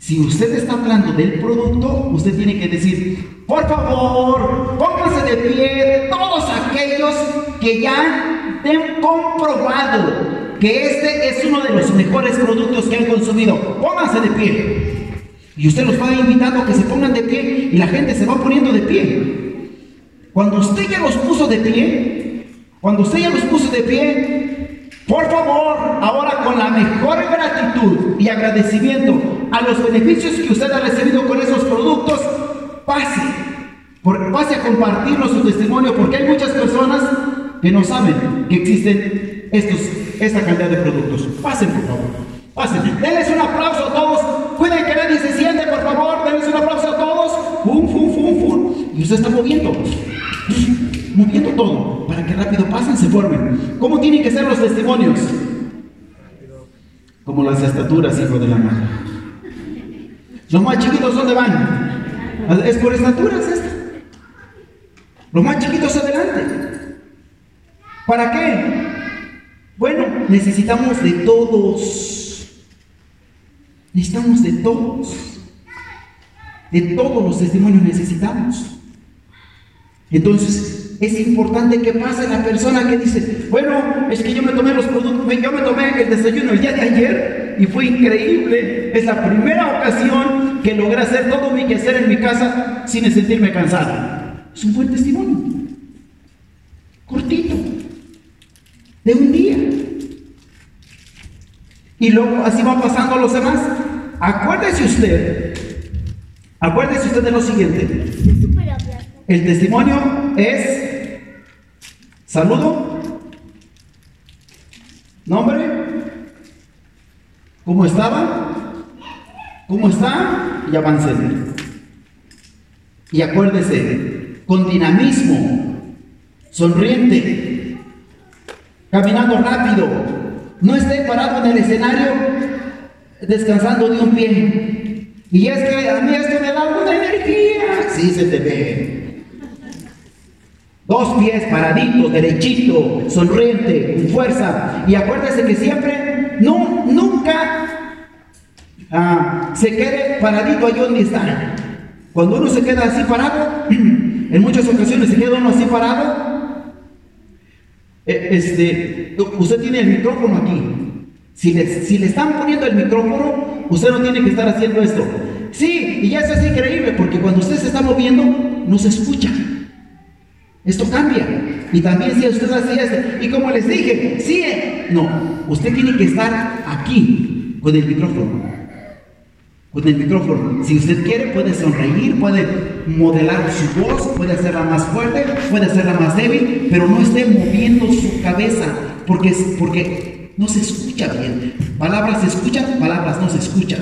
Si 0.00 0.18
usted 0.18 0.52
está 0.56 0.72
hablando 0.72 1.12
del 1.12 1.34
producto, 1.38 2.10
usted 2.12 2.34
tiene 2.34 2.58
que 2.58 2.66
decir, 2.66 3.39
por 3.50 3.66
favor, 3.66 4.78
pónganse 4.78 5.34
de 5.34 5.36
pie 5.38 6.06
todos 6.08 6.44
aquellos 6.48 7.12
que 7.60 7.80
ya 7.80 8.60
han 8.64 9.00
comprobado 9.00 10.56
que 10.60 10.86
este 10.86 11.28
es 11.28 11.44
uno 11.46 11.60
de 11.60 11.70
los 11.70 11.92
mejores 11.94 12.36
productos 12.36 12.84
que 12.84 12.96
han 12.96 13.06
consumido. 13.06 13.58
Pónganse 13.80 14.20
de 14.20 14.28
pie. 14.28 15.10
Y 15.56 15.66
usted 15.66 15.84
los 15.84 16.00
va 16.00 16.12
invitando 16.12 16.62
a 16.62 16.66
que 16.66 16.74
se 16.74 16.82
pongan 16.82 17.12
de 17.12 17.22
pie 17.22 17.70
y 17.72 17.76
la 17.76 17.88
gente 17.88 18.14
se 18.14 18.24
va 18.24 18.36
poniendo 18.36 18.70
de 18.70 18.82
pie. 18.82 19.70
Cuando 20.32 20.58
usted 20.58 20.88
ya 20.88 21.00
los 21.00 21.16
puso 21.16 21.48
de 21.48 21.56
pie, 21.56 22.46
cuando 22.80 23.02
usted 23.02 23.18
ya 23.18 23.30
los 23.30 23.42
puso 23.42 23.68
de 23.72 23.80
pie, 23.80 24.90
por 25.08 25.28
favor, 25.28 25.76
ahora 26.00 26.44
con 26.44 26.56
la 26.56 26.68
mejor 26.68 27.18
gratitud 27.18 28.14
y 28.16 28.28
agradecimiento 28.28 29.20
a 29.50 29.60
los 29.62 29.82
beneficios 29.82 30.34
que 30.34 30.52
usted 30.52 30.70
ha 30.70 30.78
recibido 30.78 31.26
con 31.26 31.42
esos 31.42 31.64
productos, 31.64 32.20
pase, 32.90 33.20
por, 34.02 34.32
pase 34.32 34.56
a 34.56 34.62
compartirnos 34.62 35.30
su 35.30 35.42
testimonio, 35.42 35.94
porque 35.94 36.16
hay 36.16 36.28
muchas 36.28 36.50
personas 36.50 37.02
que 37.62 37.70
no 37.70 37.84
saben 37.84 38.46
que 38.48 38.56
existen 38.56 39.48
estos, 39.52 39.80
esta 40.18 40.40
cantidad 40.40 40.70
de 40.70 40.76
productos. 40.78 41.22
Pasen, 41.40 41.70
por 41.70 41.82
favor. 41.82 42.10
Pasen. 42.54 42.82
Denles 43.00 43.30
un 43.30 43.40
aplauso 43.40 43.86
a 43.86 43.94
todos. 43.94 44.20
Cuiden 44.58 44.84
que 44.84 44.94
nadie 44.94 45.18
se 45.18 45.32
siente, 45.38 45.66
por 45.68 45.82
favor. 45.82 46.24
Denles 46.24 46.48
un 46.48 46.54
aplauso 46.54 46.88
a 46.88 46.96
todos. 46.96 47.32
Fum, 47.62 47.88
fum, 47.88 48.14
fum, 48.14 48.40
fum. 48.40 48.74
Y 48.96 49.02
usted 49.02 49.16
está 49.16 49.30
moviendo 49.30 49.72
moviendo 51.14 51.50
todo 51.50 52.06
para 52.06 52.24
que 52.24 52.34
rápido 52.34 52.64
pasen, 52.66 52.96
se 52.96 53.08
formen. 53.08 53.76
¿Cómo 53.78 54.00
tienen 54.00 54.22
que 54.22 54.30
ser 54.30 54.44
los 54.44 54.58
testimonios? 54.58 55.20
Como 57.24 57.44
las 57.44 57.62
estaturas, 57.62 58.18
hijo 58.18 58.38
de 58.38 58.48
la 58.48 58.56
madre. 58.56 58.86
Los 60.50 60.62
más 60.62 60.78
chiquitos, 60.78 61.14
¿dónde 61.14 61.34
van? 61.34 61.99
Es 62.50 62.76
por 62.78 62.92
estaturas 62.92 63.46
esta. 63.46 63.70
Los 65.32 65.44
más 65.44 65.58
chiquitos 65.64 65.96
adelante. 65.96 66.96
¿Para 68.06 68.32
qué? 68.32 68.88
Bueno, 69.76 70.04
necesitamos 70.28 71.00
de 71.00 71.12
todos. 71.24 72.48
Necesitamos 73.92 74.42
de 74.42 74.52
todos. 74.54 75.16
De 76.72 76.80
todos 76.80 77.22
los 77.22 77.38
testimonios 77.38 77.82
necesitamos. 77.84 78.78
Entonces, 80.10 80.96
es 81.00 81.20
importante 81.20 81.80
que 81.80 81.92
pase 81.92 82.28
la 82.28 82.42
persona 82.42 82.88
que 82.88 82.98
dice, 82.98 83.46
bueno, 83.48 84.08
es 84.10 84.22
que 84.22 84.34
yo 84.34 84.42
me 84.42 84.52
tomé 84.52 84.74
los 84.74 84.86
productos, 84.86 85.40
yo 85.40 85.52
me 85.52 85.62
tomé 85.62 86.02
el 86.02 86.10
desayuno 86.10 86.52
el 86.52 86.60
día 86.60 86.72
de 86.72 86.80
ayer 86.80 87.56
y 87.60 87.66
fue 87.66 87.86
increíble. 87.86 88.90
Es 88.92 89.04
la 89.04 89.24
primera 89.24 89.78
ocasión 89.78 90.39
que 90.62 90.74
logré 90.74 91.00
hacer 91.00 91.30
todo 91.30 91.50
mi 91.50 91.66
quehacer 91.66 91.96
en 91.96 92.08
mi 92.08 92.16
casa 92.18 92.84
sin 92.86 93.10
sentirme 93.12 93.52
cansado. 93.52 93.92
Es 94.54 94.64
un 94.64 94.74
buen 94.74 94.90
testimonio. 94.90 95.38
Cortito. 97.06 97.56
De 99.04 99.12
un 99.12 99.32
día. 99.32 99.56
Y 101.98 102.10
luego 102.10 102.44
así 102.44 102.62
van 102.62 102.80
pasando 102.80 103.16
los 103.16 103.32
demás. 103.32 103.60
Acuérdese 104.20 104.84
usted, 104.84 105.54
acuérdese 106.60 107.06
usted 107.08 107.22
de 107.22 107.30
lo 107.30 107.40
siguiente. 107.40 108.04
El 109.26 109.44
testimonio 109.44 110.34
es 110.36 110.90
saludo, 112.26 113.00
nombre, 115.24 115.64
cómo 117.64 117.86
estaba, 117.86 118.49
cómo 119.70 119.88
está 119.88 120.64
y 120.70 120.76
avancen. 120.76 121.54
Y 123.12 123.22
acuérdese, 123.22 124.42
con 124.44 124.68
dinamismo, 124.68 125.94
sonriente, 126.50 127.78
caminando 128.90 129.38
rápido, 129.38 129.86
no 130.60 130.74
esté 130.74 131.02
parado 131.02 131.44
en 131.44 131.52
el 131.52 131.58
escenario 131.58 132.12
descansando 133.22 133.88
de 133.88 134.00
un 134.00 134.10
pie. 134.10 135.12
Y 135.30 135.46
es 135.46 135.58
que 135.58 135.88
a 135.88 136.00
mí 136.00 136.14
esto 136.16 136.40
me 136.40 136.52
da 136.52 136.82
una 136.82 136.96
energía. 136.96 137.88
Sí 137.90 138.10
se 138.10 138.24
te 138.24 138.38
ve. 138.40 139.22
Dos 140.86 141.22
pies 141.22 141.44
paraditos, 141.44 142.12
derechito, 142.12 143.04
sonriente, 143.08 143.94
con 143.94 144.08
fuerza. 144.08 144.84
Y 144.88 144.96
acuérdese 144.96 145.44
que 145.44 145.54
siempre, 145.54 146.38
no, 146.40 146.84
nunca 146.86 147.69
ah, 148.90 149.52
se 149.54 149.76
quede 149.76 150.18
paradito 150.20 150.66
allí 150.66 150.80
donde 150.80 151.00
está. 151.00 151.54
Cuando 152.12 152.36
uno 152.36 152.48
se 152.48 152.62
queda 152.62 152.84
así 152.84 153.04
parado, 153.04 153.66
en 153.70 154.42
muchas 154.42 154.66
ocasiones 154.68 155.10
se 155.10 155.16
queda 155.16 155.38
uno 155.38 155.50
así 155.50 155.64
parado. 155.64 156.30
Eh, 158.06 158.28
este, 158.32 159.16
usted 159.38 159.60
tiene 159.60 159.80
el 159.80 159.86
micrófono 159.86 160.38
aquí. 160.38 160.62
Si 161.34 161.54
le, 161.54 161.66
si 161.82 161.98
le 161.98 162.06
están 162.06 162.34
poniendo 162.34 162.66
el 162.66 162.76
micrófono, 162.76 163.64
usted 163.70 163.90
no 163.90 164.02
tiene 164.02 164.22
que 164.22 164.30
estar 164.30 164.48
haciendo 164.48 164.82
esto. 164.82 165.06
Sí, 165.52 166.00
y 166.02 166.10
ya 166.10 166.20
eso 166.20 166.34
es 166.34 166.46
increíble, 166.50 166.92
porque 166.96 167.18
cuando 167.18 167.40
usted 167.40 167.56
se 167.56 167.68
está 167.68 167.82
moviendo, 167.82 168.24
no 168.66 168.78
se 168.78 168.88
escucha. 168.88 169.30
Esto 170.64 170.88
cambia. 170.90 171.26
Y 171.72 171.80
también 171.80 172.20
si 172.20 172.28
usted 172.28 172.50
así 172.50 173.24
y 173.24 173.28
como 173.28 173.50
les 173.50 173.66
dije, 173.66 174.18
sí, 174.20 174.44
no, 174.90 175.08
usted 175.48 175.74
tiene 175.74 175.96
que 175.96 176.04
estar 176.04 176.62
aquí 176.66 177.58
con 177.62 177.74
el 177.74 177.86
micrófono. 177.86 178.42
Con 179.72 179.86
el 179.86 179.96
micrófono. 179.96 180.64
Si 180.64 180.78
usted 180.78 181.04
quiere, 181.04 181.26
puede 181.28 181.54
sonreír, 181.54 182.18
puede 182.18 182.44
modelar 182.88 183.52
su 183.52 183.80
voz, 183.80 184.08
puede 184.16 184.32
hacerla 184.32 184.64
más 184.64 184.84
fuerte, 184.86 185.24
puede 185.48 185.66
hacerla 185.66 185.94
más 185.94 186.16
débil, 186.16 186.66
pero 186.70 186.88
no 186.88 187.00
esté 187.00 187.24
moviendo 187.24 187.86
su 187.92 188.20
cabeza, 188.20 188.66
porque, 189.06 189.32
porque 189.60 190.32
no 190.36 190.48
se 190.48 190.60
escucha 190.60 191.12
bien. 191.12 191.54
Palabras 191.78 192.22
se 192.22 192.26
escuchan, 192.28 192.80
palabras 192.80 193.20
no 193.20 193.30
se 193.30 193.38
escuchan. 193.38 193.80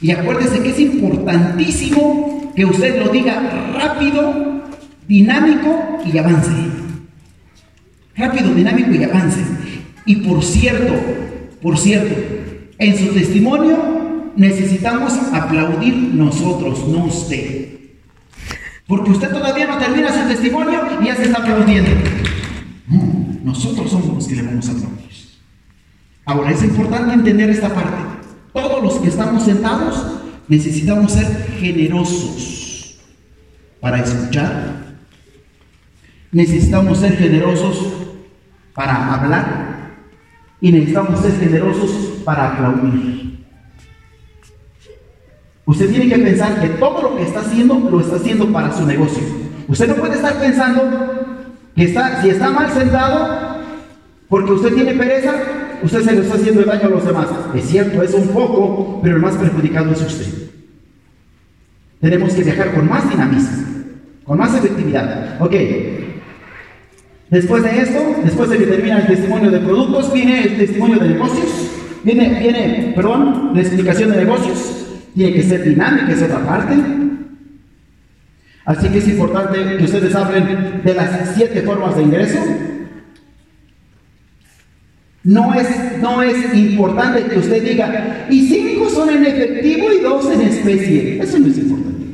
Y 0.00 0.12
acuérdese 0.12 0.62
que 0.62 0.70
es 0.70 0.78
importantísimo 0.78 2.52
que 2.54 2.64
usted 2.64 3.04
lo 3.04 3.10
diga 3.10 3.72
rápido 3.74 4.62
dinámico 5.08 5.98
y 6.04 6.18
avance. 6.18 6.50
Rápido, 8.16 8.54
dinámico 8.54 8.92
y 8.92 9.04
avance. 9.04 9.40
Y 10.04 10.16
por 10.16 10.42
cierto, 10.42 10.94
por 11.60 11.76
cierto, 11.76 12.14
en 12.78 12.96
su 12.96 13.12
testimonio 13.12 13.95
necesitamos 14.36 15.14
aplaudir 15.32 15.94
nosotros, 15.94 16.86
no 16.88 17.04
usted. 17.06 17.76
Porque 18.86 19.10
usted 19.10 19.30
todavía 19.30 19.66
no 19.66 19.78
termina 19.78 20.12
su 20.12 20.28
testimonio 20.28 20.80
y 21.00 21.06
ya 21.06 21.16
se 21.16 21.24
está 21.24 21.38
aplaudiendo. 21.42 21.90
No, 22.88 23.02
nosotros 23.42 23.90
somos 23.90 24.14
los 24.14 24.28
que 24.28 24.36
le 24.36 24.42
vamos 24.42 24.68
a 24.68 24.72
aplaudir. 24.72 24.96
Ahora 26.24 26.50
es 26.50 26.62
importante 26.62 27.14
entender 27.14 27.50
esta 27.50 27.68
parte. 27.68 27.96
Todos 28.52 28.82
los 28.82 28.94
que 28.94 29.08
estamos 29.08 29.42
sentados 29.42 30.06
necesitamos 30.48 31.12
ser 31.12 31.46
generosos 31.58 32.98
para 33.80 34.02
escuchar, 34.02 34.86
Necesitamos 36.32 36.98
ser 36.98 37.16
generosos 37.16 37.78
para 38.74 39.14
hablar 39.14 39.94
Y 40.60 40.72
necesitamos 40.72 41.20
ser 41.20 41.38
generosos 41.38 41.90
para 42.24 42.52
aplaudir. 42.52 43.45
Usted 45.66 45.90
tiene 45.90 46.08
que 46.08 46.18
pensar 46.18 46.60
que 46.60 46.68
todo 46.68 47.02
lo 47.02 47.16
que 47.16 47.24
está 47.24 47.40
haciendo 47.40 47.74
lo 47.90 48.00
está 48.00 48.16
haciendo 48.16 48.46
para 48.52 48.72
su 48.72 48.86
negocio. 48.86 49.22
Usted 49.66 49.88
no 49.88 49.94
puede 49.96 50.14
estar 50.14 50.38
pensando 50.38 50.82
que 51.74 51.84
está, 51.84 52.22
si 52.22 52.30
está 52.30 52.50
mal 52.50 52.70
sentado, 52.70 53.56
porque 54.28 54.52
usted 54.52 54.74
tiene 54.74 54.94
pereza, 54.94 55.34
usted 55.82 56.02
se 56.02 56.12
le 56.12 56.20
está 56.20 56.36
haciendo 56.36 56.62
daño 56.62 56.86
a 56.86 56.90
los 56.90 57.04
demás. 57.04 57.26
Es 57.52 57.64
cierto, 57.64 58.00
es 58.00 58.14
un 58.14 58.28
poco, 58.28 59.00
pero 59.02 59.16
el 59.16 59.22
más 59.22 59.34
perjudicado 59.34 59.90
es 59.90 60.00
usted. 60.02 60.26
Tenemos 62.00 62.32
que 62.32 62.44
viajar 62.44 62.72
con 62.72 62.88
más 62.88 63.08
dinamismo, 63.10 63.66
con 64.22 64.38
más 64.38 64.54
efectividad. 64.54 65.36
Ok. 65.40 65.54
Después 67.28 67.64
de 67.64 67.80
esto, 67.80 67.98
después 68.22 68.50
de 68.50 68.58
que 68.58 68.66
termina 68.66 69.00
el 69.00 69.08
testimonio 69.08 69.50
de 69.50 69.58
productos, 69.58 70.12
viene 70.12 70.44
el 70.44 70.58
testimonio 70.58 71.00
de 71.00 71.08
negocios. 71.08 71.48
Viene, 72.04 72.38
viene, 72.38 72.92
perdón, 72.94 73.50
la 73.52 73.60
explicación 73.60 74.12
de 74.12 74.18
negocios. 74.18 74.85
Tiene 75.16 75.32
que 75.32 75.42
ser 75.42 75.64
dinámica, 75.64 76.12
es 76.12 76.22
otra 76.22 76.44
parte. 76.46 76.74
Así 78.66 78.88
que 78.90 78.98
es 78.98 79.08
importante 79.08 79.78
que 79.78 79.84
ustedes 79.84 80.14
hablen 80.14 80.82
de 80.84 80.94
las 80.94 81.34
siete 81.34 81.62
formas 81.62 81.96
de 81.96 82.02
ingreso. 82.02 82.38
No 85.24 85.54
es, 85.54 85.68
no 86.02 86.22
es 86.22 86.54
importante 86.54 87.24
que 87.24 87.38
usted 87.38 87.62
diga, 87.62 88.26
y 88.28 88.46
cinco 88.46 88.90
son 88.90 89.08
en 89.08 89.24
efectivo 89.24 89.90
y 89.90 90.02
dos 90.02 90.30
en 90.30 90.42
especie. 90.42 91.22
Eso 91.22 91.38
no 91.38 91.46
es 91.46 91.58
importante. 91.58 92.06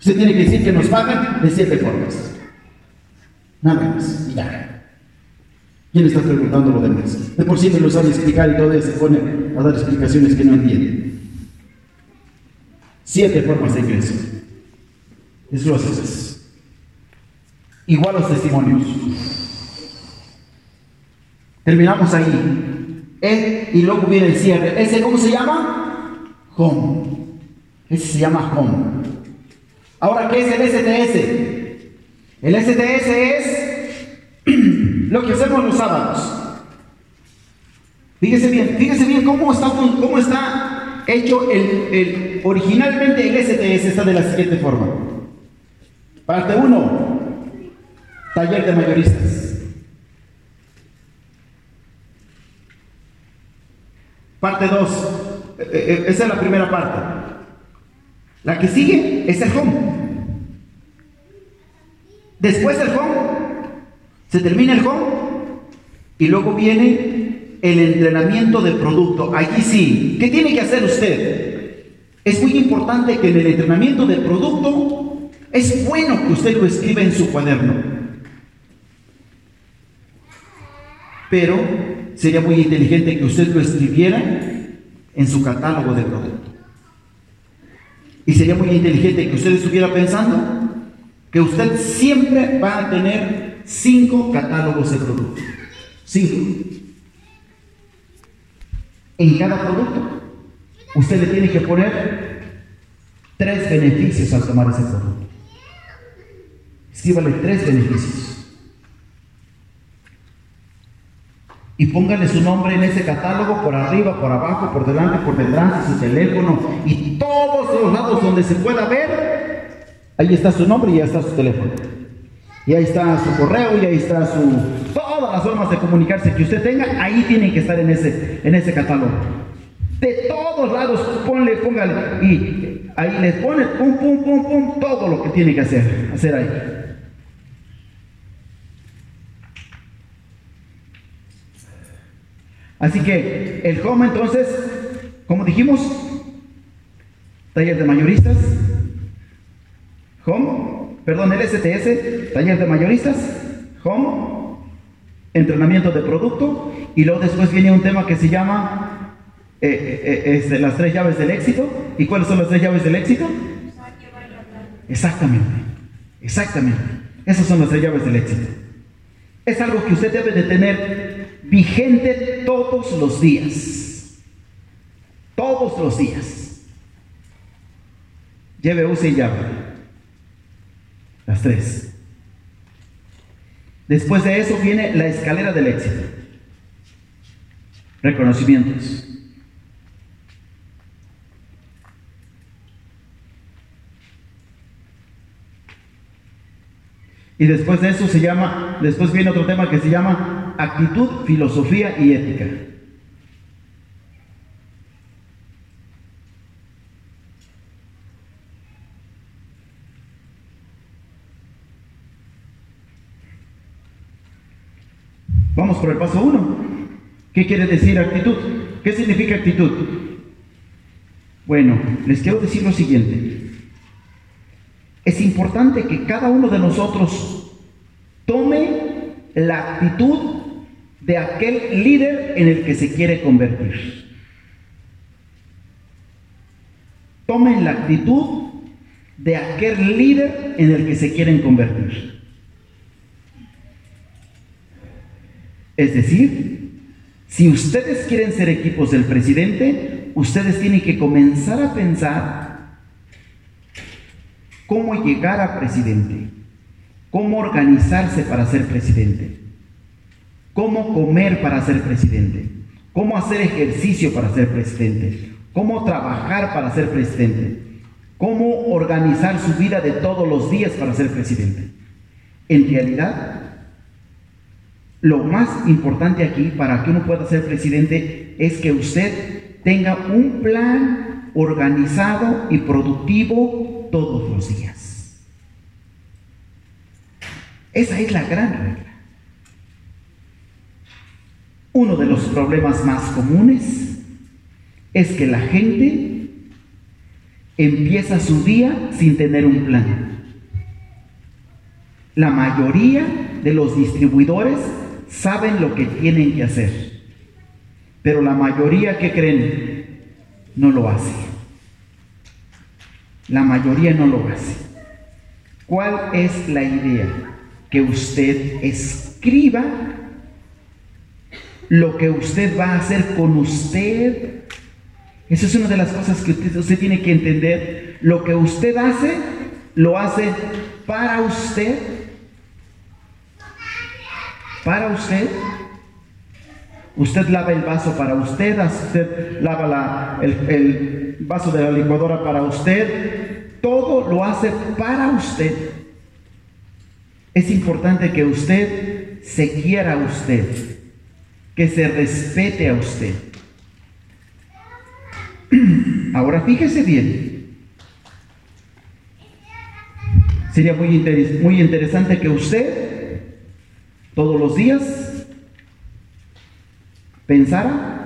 Usted 0.00 0.16
tiene 0.16 0.32
que 0.34 0.44
decir 0.44 0.64
que 0.64 0.72
nos 0.72 0.86
pagan 0.88 1.40
de 1.42 1.50
siete 1.50 1.78
formas. 1.78 2.34
Nada 3.62 3.94
más. 3.94 4.34
Ya. 4.34 4.69
¿Quién 5.92 6.06
está 6.06 6.20
preguntando 6.20 6.70
lo 6.70 6.80
demás? 6.80 7.36
De 7.36 7.44
por 7.44 7.58
sí 7.58 7.70
me 7.70 7.80
lo 7.80 7.90
sabe 7.90 8.10
explicar 8.10 8.50
y 8.50 8.56
todavía 8.56 8.80
se 8.80 8.92
pone 8.92 9.18
a 9.58 9.62
dar 9.62 9.74
explicaciones 9.74 10.34
que 10.34 10.44
no 10.44 10.54
entiende. 10.54 11.10
Siete 13.04 13.42
formas 13.42 13.74
de 13.74 13.80
ingreso. 13.80 14.14
Es 15.50 15.66
lo 15.66 15.74
haces. 15.74 16.52
Igual 17.86 18.14
los 18.14 18.28
testimonios. 18.28 18.82
Terminamos 21.64 22.14
ahí. 22.14 23.16
E, 23.20 23.70
y 23.74 23.82
luego 23.82 24.06
viene 24.06 24.28
el 24.28 24.36
cierre. 24.36 24.80
¿Ese 24.80 25.02
cómo 25.02 25.18
se 25.18 25.32
llama? 25.32 26.32
Home. 26.56 27.02
Ese 27.88 28.06
se 28.06 28.18
llama 28.20 28.52
home. 28.56 29.08
Ahora, 29.98 30.28
¿qué 30.28 30.40
es 30.40 30.52
el 30.52 30.68
STS? 30.68 31.16
El 32.42 32.54
STS 32.54 33.06
es 33.08 33.60
lo 35.10 35.26
que 35.26 35.32
hacemos 35.32 35.64
los 35.64 35.76
sábados. 35.76 36.54
Fíjese 38.20 38.50
bien, 38.50 38.76
fíjese 38.78 39.04
bien 39.06 39.24
cómo 39.24 39.52
está, 39.52 39.68
cómo 39.68 40.18
está 40.18 41.04
hecho 41.06 41.50
el, 41.50 42.40
originalmente 42.44 43.28
el 43.28 43.44
STS 43.44 43.86
está 43.86 44.04
de 44.04 44.14
la 44.14 44.22
siguiente 44.22 44.58
forma. 44.58 44.86
Parte 46.24 46.54
1, 46.54 47.30
taller 48.34 48.66
de 48.66 48.72
mayoristas. 48.72 49.58
Parte 54.38 54.68
2, 54.68 55.08
e, 55.58 55.62
e, 55.64 56.10
esa 56.10 56.22
es 56.22 56.28
la 56.28 56.40
primera 56.40 56.70
parte. 56.70 57.34
La 58.44 58.58
que 58.60 58.68
sigue 58.68 59.24
es 59.28 59.42
el 59.42 59.50
home. 59.58 59.90
Después 62.38 62.78
del 62.78 62.90
home, 62.90 63.19
se 64.30 64.40
termina 64.40 64.74
el 64.74 64.86
home 64.86 65.06
y 66.18 66.28
luego 66.28 66.54
viene 66.54 67.56
el 67.62 67.78
entrenamiento 67.78 68.60
del 68.60 68.74
producto. 68.74 69.34
Allí 69.34 69.62
sí, 69.62 70.16
¿qué 70.20 70.28
tiene 70.28 70.52
que 70.54 70.60
hacer 70.60 70.84
usted? 70.84 71.84
Es 72.24 72.40
muy 72.40 72.52
importante 72.56 73.18
que 73.18 73.30
en 73.30 73.40
el 73.40 73.46
entrenamiento 73.46 74.06
del 74.06 74.20
producto 74.20 75.30
es 75.50 75.86
bueno 75.86 76.26
que 76.26 76.32
usted 76.32 76.56
lo 76.56 76.66
escriba 76.66 77.02
en 77.02 77.12
su 77.12 77.30
cuaderno. 77.30 77.74
Pero 81.28 81.58
sería 82.14 82.40
muy 82.40 82.56
inteligente 82.56 83.18
que 83.18 83.24
usted 83.24 83.48
lo 83.48 83.60
escribiera 83.60 84.22
en 85.14 85.26
su 85.26 85.42
catálogo 85.42 85.94
de 85.94 86.02
producto. 86.02 86.50
Y 88.26 88.34
sería 88.34 88.54
muy 88.54 88.70
inteligente 88.70 89.28
que 89.28 89.36
usted 89.36 89.52
estuviera 89.52 89.92
pensando 89.92 90.70
que 91.32 91.40
usted 91.40 91.76
siempre 91.78 92.58
va 92.58 92.78
a 92.78 92.90
tener 92.90 93.49
cinco 93.64 94.32
catálogos 94.32 94.90
de 94.90 94.96
productos. 94.98 95.44
Cinco. 96.04 96.70
En 99.18 99.38
cada 99.38 99.60
producto, 99.60 100.22
usted 100.94 101.20
le 101.20 101.26
tiene 101.26 101.50
que 101.50 101.60
poner 101.60 102.42
tres 103.36 103.70
beneficios 103.70 104.32
al 104.32 104.46
tomar 104.46 104.70
ese 104.70 104.82
producto. 104.82 105.26
Escríbale 106.92 107.30
tres 107.32 107.66
beneficios. 107.66 108.30
y 111.80 111.86
póngale 111.86 112.28
su 112.28 112.42
nombre 112.42 112.74
en 112.74 112.82
ese 112.82 113.06
catálogo 113.06 113.62
por 113.62 113.74
arriba, 113.74 114.20
por 114.20 114.30
abajo, 114.30 114.70
por 114.70 114.84
delante, 114.84 115.16
por 115.24 115.34
detrás, 115.34 115.86
su 115.86 115.98
teléfono 115.98 116.60
y 116.84 117.16
todos 117.16 117.80
los 117.80 117.90
lados 117.94 118.22
donde 118.22 118.42
se 118.42 118.54
pueda 118.56 118.84
ver, 118.84 119.86
ahí 120.18 120.34
está 120.34 120.52
su 120.52 120.68
nombre 120.68 120.90
y 120.90 121.00
ahí 121.00 121.06
está 121.06 121.22
su 121.22 121.30
teléfono. 121.30 121.70
Y 122.66 122.74
ahí 122.74 122.84
está 122.84 123.18
su 123.18 123.36
correo 123.36 123.82
y 123.82 123.86
ahí 123.86 123.96
está 123.96 124.26
su 124.26 124.40
todas 124.92 125.32
las 125.32 125.42
formas 125.42 125.70
de 125.70 125.78
comunicarse 125.78 126.34
que 126.34 126.42
usted 126.42 126.62
tenga, 126.62 127.02
ahí 127.02 127.24
tienen 127.26 127.52
que 127.52 127.60
estar 127.60 127.78
en 127.78 127.90
ese 127.90 128.40
en 128.44 128.54
ese 128.54 128.74
catálogo. 128.74 129.10
De 129.98 130.26
todos 130.28 130.72
lados, 130.72 131.00
ponle, 131.26 131.56
póngale 131.56 132.24
y 132.24 132.90
ahí 132.96 133.18
les 133.20 133.34
pone 133.36 133.66
pum 133.66 133.96
pum 133.96 134.22
pum 134.22 134.42
pum 134.44 134.80
todo 134.80 135.08
lo 135.08 135.22
que 135.22 135.30
tiene 135.30 135.54
que 135.54 135.60
hacer, 135.60 136.10
hacer 136.14 136.34
ahí. 136.34 136.48
Así 142.78 143.00
que 143.00 143.60
el 143.62 143.86
home 143.86 144.06
entonces, 144.06 144.48
como 145.26 145.44
dijimos, 145.44 145.80
taller 147.52 147.76
de 147.76 147.84
mayoristas, 147.84 148.38
home, 150.24 150.79
perdón, 151.10 151.32
el 151.32 151.42
STS, 151.42 152.32
taller 152.32 152.56
de 152.56 152.66
mayoristas, 152.66 153.16
home, 153.82 154.58
entrenamiento 155.34 155.90
de 155.90 156.02
producto, 156.02 156.72
y 156.94 157.04
luego 157.04 157.18
después 157.18 157.50
viene 157.50 157.72
un 157.72 157.82
tema 157.82 158.06
que 158.06 158.14
se 158.14 158.28
llama 158.28 159.16
eh, 159.60 159.68
eh, 159.68 160.02
eh, 160.04 160.36
este, 160.36 160.60
las 160.60 160.76
tres 160.76 160.94
llaves 160.94 161.18
del 161.18 161.32
éxito. 161.32 161.68
¿Y 161.98 162.06
cuáles 162.06 162.28
son 162.28 162.38
las 162.38 162.48
tres 162.48 162.62
llaves 162.62 162.84
del 162.84 162.94
éxito? 162.94 163.28
Exactamente, 164.88 165.50
exactamente. 166.20 166.82
Esas 167.26 167.44
son 167.44 167.58
las 167.58 167.70
tres 167.70 167.82
llaves 167.82 168.04
del 168.04 168.14
éxito. 168.14 168.48
Es 169.44 169.60
algo 169.60 169.84
que 169.84 169.94
usted 169.94 170.12
debe 170.12 170.30
de 170.30 170.44
tener 170.44 171.40
vigente 171.42 172.44
todos 172.46 172.96
los 173.00 173.20
días. 173.20 174.20
Todos 175.34 175.76
los 175.76 175.98
días. 175.98 176.60
Lleve, 178.62 178.86
use 178.86 179.08
y 179.08 179.14
llave. 179.16 179.69
Las 181.30 181.42
tres. 181.42 181.94
Después 183.86 184.24
de 184.24 184.40
eso 184.40 184.58
viene 184.58 184.96
la 184.96 185.06
escalera 185.06 185.52
del 185.52 185.68
éxito. 185.68 186.02
Reconocimientos. 188.02 189.06
Y 197.38 197.46
después 197.46 197.80
de 197.80 197.90
eso 197.90 198.08
se 198.08 198.18
llama, 198.18 198.78
después 198.82 199.12
viene 199.12 199.30
otro 199.30 199.46
tema 199.46 199.70
que 199.70 199.78
se 199.78 199.88
llama 199.88 200.56
actitud, 200.58 201.24
filosofía 201.26 201.96
y 201.96 202.12
ética. 202.12 202.46
Por 215.78 215.90
el 215.90 215.98
paso 215.98 216.20
uno. 216.20 216.56
¿Qué 217.32 217.46
quiere 217.46 217.66
decir 217.66 217.98
actitud? 217.98 218.34
¿Qué 218.82 218.92
significa 218.92 219.36
actitud? 219.36 219.70
Bueno, 221.46 221.78
les 222.06 222.22
quiero 222.22 222.40
decir 222.40 222.62
lo 222.62 222.72
siguiente. 222.72 223.50
Es 225.04 225.20
importante 225.20 225.84
que 225.84 226.04
cada 226.04 226.28
uno 226.28 226.48
de 226.48 226.58
nosotros 226.58 227.52
tome 228.26 228.68
la 229.34 229.74
actitud 229.74 230.18
de 231.00 231.18
aquel 231.18 231.82
líder 231.82 232.34
en 232.36 232.48
el 232.48 232.64
que 232.64 232.74
se 232.74 232.92
quiere 232.92 233.22
convertir. 233.22 234.10
Tomen 237.26 237.64
la 237.64 237.70
actitud 237.70 238.50
de 239.16 239.36
aquel 239.36 239.96
líder 239.96 240.56
en 240.58 240.72
el 240.72 240.86
que 240.86 240.96
se 240.96 241.12
quieren 241.12 241.42
convertir. 241.42 242.19
Es 245.80 245.94
decir, 245.94 246.72
si 247.26 247.48
ustedes 247.48 248.06
quieren 248.06 248.34
ser 248.34 248.50
equipos 248.50 248.90
del 248.90 249.04
presidente, 249.04 250.10
ustedes 250.14 250.60
tienen 250.60 250.82
que 250.82 250.98
comenzar 250.98 251.62
a 251.62 251.72
pensar 251.72 252.76
cómo 254.66 255.02
llegar 255.02 255.40
a 255.40 255.58
presidente, 255.58 256.28
cómo 257.08 257.38
organizarse 257.38 258.24
para 258.24 258.44
ser 258.44 258.66
presidente, 258.66 259.38
cómo 260.52 260.92
comer 260.92 261.40
para 261.40 261.64
ser 261.64 261.80
presidente, 261.80 262.44
cómo 262.92 263.16
hacer 263.16 263.40
ejercicio 263.40 264.12
para 264.12 264.34
ser 264.34 264.48
presidente, 264.50 265.30
cómo 265.54 265.84
trabajar 265.84 266.52
para 266.52 266.74
ser 266.74 266.90
presidente, 266.90 267.58
cómo 268.18 268.66
organizar 268.66 269.40
su 269.40 269.54
vida 269.54 269.80
de 269.80 269.92
todos 269.92 270.28
los 270.28 270.50
días 270.50 270.72
para 270.72 270.92
ser 270.92 271.08
presidente. 271.08 271.70
En 272.50 272.68
realidad, 272.68 273.49
lo 275.00 275.18
más 275.24 275.66
importante 275.66 276.24
aquí 276.24 276.52
para 276.56 276.84
que 276.84 276.90
uno 276.90 277.04
pueda 277.04 277.26
ser 277.26 277.44
presidente 277.46 278.36
es 278.38 278.58
que 278.58 278.72
usted 278.72 279.62
tenga 279.62 279.96
un 280.08 280.40
plan 280.42 281.30
organizado 281.34 282.48
y 282.50 282.58
productivo 282.58 283.88
todos 283.90 284.30
los 284.30 284.56
días. 284.56 285.20
Esa 287.72 288.00
es 288.00 288.12
la 288.12 288.24
gran 288.24 288.52
regla. 288.52 288.90
Uno 291.72 291.96
de 291.96 292.06
los 292.06 292.20
problemas 292.24 292.84
más 292.84 293.02
comunes 293.12 294.00
es 294.92 295.12
que 295.12 295.26
la 295.26 295.38
gente 295.38 296.30
empieza 297.56 298.18
su 298.18 298.42
día 298.42 298.90
sin 298.92 299.16
tener 299.16 299.46
un 299.46 299.66
plan. 299.66 300.10
La 302.16 302.30
mayoría 302.30 303.06
de 303.44 303.54
los 303.54 303.76
distribuidores 303.76 304.58
saben 305.10 305.60
lo 305.60 305.74
que 305.74 305.84
tienen 305.84 306.34
que 306.34 306.44
hacer. 306.44 307.00
Pero 308.02 308.22
la 308.22 308.32
mayoría 308.32 308.98
que 308.98 309.12
creen 309.12 309.84
no 310.56 310.70
lo 310.70 310.88
hace. 310.88 311.12
La 313.28 313.42
mayoría 313.42 313.92
no 313.92 314.06
lo 314.06 314.26
hace. 314.28 314.56
¿Cuál 315.66 316.10
es 316.14 316.48
la 316.48 316.62
idea? 316.62 317.06
Que 317.70 317.82
usted 317.82 318.64
escriba 318.64 319.64
lo 321.68 321.96
que 321.96 322.10
usted 322.10 322.58
va 322.58 322.72
a 322.72 322.78
hacer 322.78 323.14
con 323.16 323.36
usted. 323.36 324.40
Esa 325.28 325.46
es 325.46 325.54
una 325.54 325.68
de 325.68 325.76
las 325.76 325.92
cosas 325.92 326.22
que 326.22 326.32
usted, 326.32 326.56
usted 326.56 326.78
tiene 326.78 327.02
que 327.02 327.12
entender. 327.12 327.98
Lo 328.00 328.24
que 328.24 328.34
usted 328.34 328.76
hace, 328.76 329.18
lo 329.74 329.98
hace 329.98 330.30
para 330.86 331.20
usted 331.20 331.99
para 334.64 334.88
usted. 334.88 335.28
Usted 336.96 337.28
lava 337.28 337.52
el 337.52 337.62
vaso 337.62 337.96
para 337.96 338.14
usted, 338.14 338.58
usted 338.58 339.40
lava 339.40 340.18
el, 340.22 340.32
el 340.48 341.16
vaso 341.20 341.50
de 341.50 341.62
la 341.62 341.70
licuadora 341.70 342.22
para 342.22 342.42
usted. 342.42 343.60
Todo 343.60 344.10
lo 344.10 344.24
hace 344.24 344.50
para 344.76 345.08
usted. 345.08 345.70
Es 347.32 347.50
importante 347.50 348.10
que 348.10 348.24
usted 348.24 349.22
se 349.22 349.62
quiera 349.62 349.92
a 349.92 349.96
usted, 349.96 350.44
que 351.54 351.68
se 351.68 351.86
respete 351.88 352.68
a 352.68 352.74
usted. 352.74 353.14
Ahora 356.14 356.42
fíjese 356.42 356.82
bien. 356.82 357.30
Sería 360.52 360.74
muy, 360.74 360.98
muy 361.40 361.60
interesante 361.60 362.18
que 362.18 362.28
usted 362.28 362.89
todos 364.14 364.40
los 364.40 364.56
días 364.56 365.26
pensara 367.26 368.00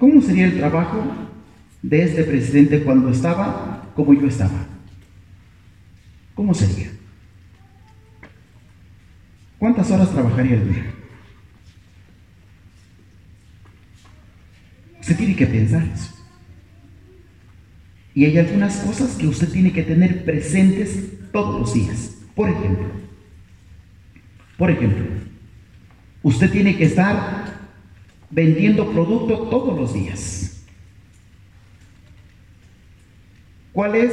¿Cómo 0.00 0.22
sería 0.22 0.46
el 0.46 0.56
trabajo 0.56 1.04
de 1.82 2.02
este 2.02 2.24
presidente 2.24 2.82
cuando 2.82 3.10
estaba 3.10 3.92
como 3.94 4.14
yo 4.14 4.26
estaba? 4.26 4.66
¿Cómo 6.34 6.54
sería? 6.54 6.90
¿Cuántas 9.58 9.90
horas 9.90 10.10
trabajaría 10.10 10.56
el 10.56 10.72
día? 10.72 10.94
Usted 15.00 15.16
tiene 15.18 15.36
que 15.36 15.46
pensar 15.46 15.82
eso. 15.82 16.19
Y 18.14 18.24
hay 18.24 18.38
algunas 18.38 18.76
cosas 18.78 19.16
que 19.16 19.26
usted 19.26 19.48
tiene 19.50 19.72
que 19.72 19.82
tener 19.82 20.24
presentes 20.24 21.12
todos 21.32 21.60
los 21.60 21.74
días. 21.74 22.16
Por 22.34 22.48
ejemplo, 22.48 22.86
por 24.56 24.70
ejemplo, 24.70 25.04
usted 26.22 26.50
tiene 26.50 26.76
que 26.76 26.84
estar 26.84 27.60
vendiendo 28.30 28.90
producto 28.92 29.48
todos 29.48 29.78
los 29.78 29.94
días. 29.94 30.64
¿Cuál 33.72 33.94
es, 33.94 34.12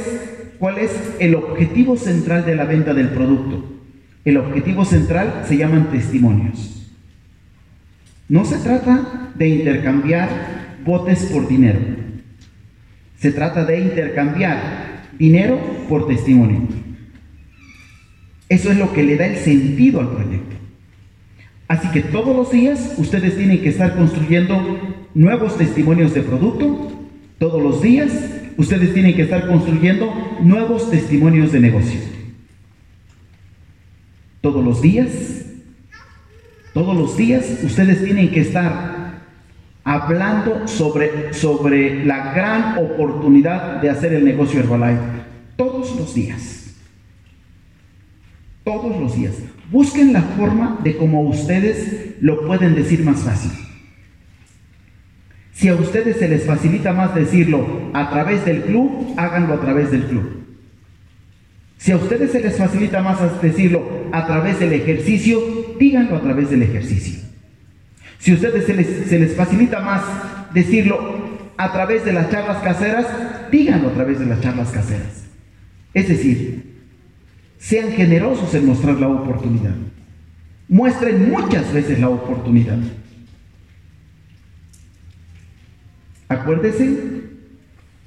¿Cuál 0.58 0.78
es 0.78 0.92
el 1.18 1.34
objetivo 1.34 1.96
central 1.96 2.46
de 2.46 2.54
la 2.54 2.64
venta 2.64 2.94
del 2.94 3.10
producto? 3.10 3.78
El 4.24 4.36
objetivo 4.36 4.84
central 4.84 5.44
se 5.46 5.56
llaman 5.56 5.90
testimonios. 5.90 6.92
No 8.28 8.44
se 8.44 8.58
trata 8.58 9.32
de 9.34 9.48
intercambiar 9.48 10.28
botes 10.84 11.24
por 11.26 11.48
dinero. 11.48 11.97
Se 13.18 13.32
trata 13.32 13.64
de 13.64 13.80
intercambiar 13.80 15.08
dinero 15.18 15.58
por 15.88 16.06
testimonio. 16.06 16.62
Eso 18.48 18.70
es 18.70 18.78
lo 18.78 18.92
que 18.92 19.02
le 19.02 19.16
da 19.16 19.26
el 19.26 19.36
sentido 19.36 20.00
al 20.00 20.10
proyecto. 20.10 20.56
Así 21.66 21.88
que 21.88 22.00
todos 22.00 22.34
los 22.34 22.50
días 22.50 22.94
ustedes 22.96 23.36
tienen 23.36 23.60
que 23.60 23.68
estar 23.68 23.94
construyendo 23.94 25.04
nuevos 25.14 25.58
testimonios 25.58 26.14
de 26.14 26.22
producto. 26.22 26.92
Todos 27.38 27.62
los 27.62 27.82
días 27.82 28.12
ustedes 28.56 28.94
tienen 28.94 29.14
que 29.14 29.22
estar 29.22 29.46
construyendo 29.46 30.38
nuevos 30.42 30.90
testimonios 30.90 31.52
de 31.52 31.60
negocio. 31.60 32.00
Todos 34.40 34.64
los 34.64 34.80
días, 34.80 35.44
todos 36.72 36.96
los 36.96 37.16
días 37.16 37.58
ustedes 37.64 38.02
tienen 38.02 38.30
que 38.30 38.40
estar 38.40 38.97
hablando 39.88 40.68
sobre, 40.68 41.32
sobre 41.32 42.04
la 42.04 42.34
gran 42.34 42.76
oportunidad 42.76 43.80
de 43.80 43.88
hacer 43.88 44.12
el 44.12 44.22
negocio 44.22 44.60
Herbalife. 44.60 45.00
Todos 45.56 45.96
los 45.96 46.14
días. 46.14 46.74
Todos 48.64 49.00
los 49.00 49.16
días. 49.16 49.34
Busquen 49.70 50.12
la 50.12 50.20
forma 50.20 50.78
de 50.84 50.94
cómo 50.98 51.22
ustedes 51.22 52.16
lo 52.20 52.46
pueden 52.46 52.74
decir 52.74 53.02
más 53.02 53.20
fácil. 53.20 53.50
Si 55.52 55.68
a 55.68 55.74
ustedes 55.74 56.18
se 56.18 56.28
les 56.28 56.44
facilita 56.44 56.92
más 56.92 57.14
decirlo 57.14 57.90
a 57.94 58.10
través 58.10 58.44
del 58.44 58.64
club, 58.64 59.14
háganlo 59.16 59.54
a 59.54 59.60
través 59.60 59.90
del 59.90 60.04
club. 60.04 60.44
Si 61.78 61.92
a 61.92 61.96
ustedes 61.96 62.30
se 62.32 62.40
les 62.40 62.58
facilita 62.58 63.00
más 63.00 63.18
decirlo 63.40 63.88
a 64.12 64.26
través 64.26 64.60
del 64.60 64.74
ejercicio, 64.74 65.40
díganlo 65.80 66.16
a 66.16 66.20
través 66.20 66.50
del 66.50 66.62
ejercicio. 66.62 67.27
Si 68.18 68.32
a 68.32 68.34
ustedes 68.34 68.64
se 68.64 69.18
les, 69.18 69.34
facilita 69.34 69.80
más 69.80 70.02
decirlo 70.52 71.18
a 71.56 71.72
través 71.72 72.04
de 72.04 72.12
las 72.12 72.30
charlas 72.30 72.58
caseras, 72.58 73.06
díganlo 73.50 73.88
a 73.88 73.92
través 73.92 74.18
de 74.18 74.26
las 74.26 74.40
charlas 74.40 74.70
caseras. 74.70 75.24
Es 75.94 76.08
decir, 76.08 76.76
sean 77.58 77.92
generosos 77.92 78.52
en 78.54 78.66
mostrar 78.66 78.96
la 78.96 79.08
oportunidad. 79.08 79.74
Muestren 80.68 81.30
muchas 81.30 81.72
veces 81.72 81.98
la 81.98 82.08
oportunidad. 82.08 82.78
Acuérdese, 86.28 87.22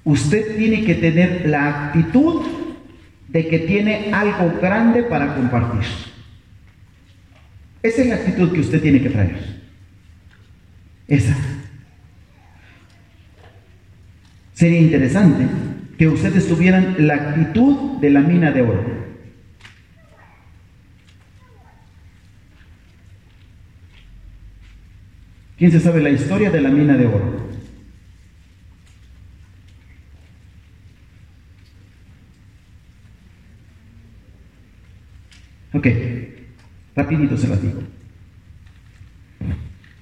usted 0.03 0.57
tiene 0.57 0.83
que 0.83 0.95
tener 0.95 1.49
la 1.49 1.87
actitud 1.87 2.41
de 3.29 3.47
que 3.47 3.59
tiene 3.59 4.13
algo 4.13 4.59
grande 4.61 5.03
para 5.03 5.35
compartir. 5.35 5.87
Esa 7.81 8.01
es 8.01 8.07
la 8.09 8.15
actitud 8.15 8.51
que 8.51 8.59
usted 8.59 8.81
tiene 8.81 9.01
que 9.01 9.09
traer. 9.09 9.60
Esa. 11.11 11.35
Sería 14.53 14.79
interesante 14.79 15.45
que 15.97 16.07
ustedes 16.07 16.47
tuvieran 16.47 17.05
la 17.05 17.15
actitud 17.15 17.99
de 17.99 18.09
la 18.11 18.21
mina 18.21 18.49
de 18.49 18.61
oro. 18.61 18.81
¿Quién 25.57 25.69
se 25.73 25.81
sabe 25.81 26.01
la 26.01 26.11
historia 26.11 26.49
de 26.49 26.61
la 26.61 26.69
mina 26.69 26.95
de 26.95 27.05
oro? 27.07 27.49
Ok, 35.73 35.87
rapidito 36.95 37.35
se 37.35 37.49
las 37.49 37.61
digo. 37.61 37.81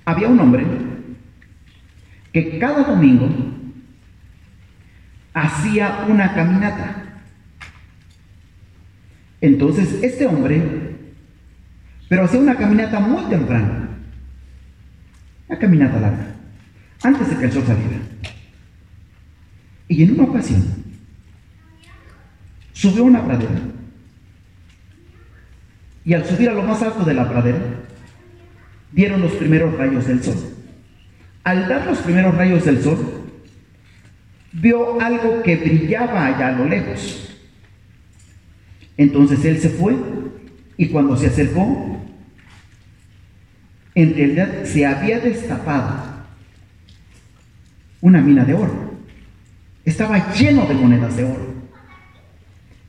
Había 0.06 0.28
un 0.28 0.39
hombre 0.39 0.88
que 2.33 2.59
cada 2.59 2.83
domingo 2.83 3.29
hacía 5.33 6.05
una 6.07 6.33
caminata 6.33 6.99
Entonces, 9.41 10.03
este 10.03 10.25
hombre, 10.25 10.61
pero 12.09 12.25
hacía 12.25 12.39
una 12.39 12.57
caminata 12.57 12.99
muy 12.99 13.23
temprana, 13.29 13.89
una 15.47 15.59
caminata 15.59 15.99
larga, 15.99 16.35
antes 17.03 17.29
de 17.29 17.37
que 17.37 17.45
el 17.45 17.51
sol 17.51 17.63
saliera. 17.65 17.99
Y 19.87 20.03
en 20.03 20.13
una 20.13 20.23
ocasión, 20.23 20.63
subió 22.73 23.05
una 23.05 23.23
pradera. 23.23 23.61
Y 26.03 26.13
al 26.13 26.25
subir 26.25 26.49
a 26.49 26.53
lo 26.53 26.63
más 26.63 26.81
alto 26.81 27.05
de 27.05 27.13
la 27.13 27.29
pradera, 27.29 27.59
dieron 28.91 29.21
los 29.21 29.31
primeros 29.33 29.77
rayos 29.77 30.05
del 30.07 30.21
sol. 30.21 30.59
Al 31.49 31.67
dar 31.67 31.83
los 31.88 31.97
primeros 31.97 32.35
rayos 32.35 32.63
del 32.63 32.79
sol, 32.79 33.23
vio 34.51 35.01
algo 35.01 35.41
que 35.41 35.55
brillaba 35.55 36.27
allá 36.27 36.49
a 36.49 36.51
lo 36.51 36.65
lejos. 36.65 37.27
Entonces 38.97 39.43
él 39.45 39.57
se 39.57 39.69
fue 39.69 39.95
y 40.77 40.89
cuando 40.89 41.17
se 41.17 41.25
acercó, 41.25 42.05
en 43.95 44.13
realidad 44.13 44.63
se 44.63 44.85
había 44.85 45.19
destapado 45.21 46.03
una 48.01 48.21
mina 48.21 48.45
de 48.45 48.53
oro. 48.53 48.93
Estaba 49.83 50.31
lleno 50.31 50.67
de 50.67 50.75
monedas 50.75 51.17
de 51.17 51.23
oro. 51.23 51.51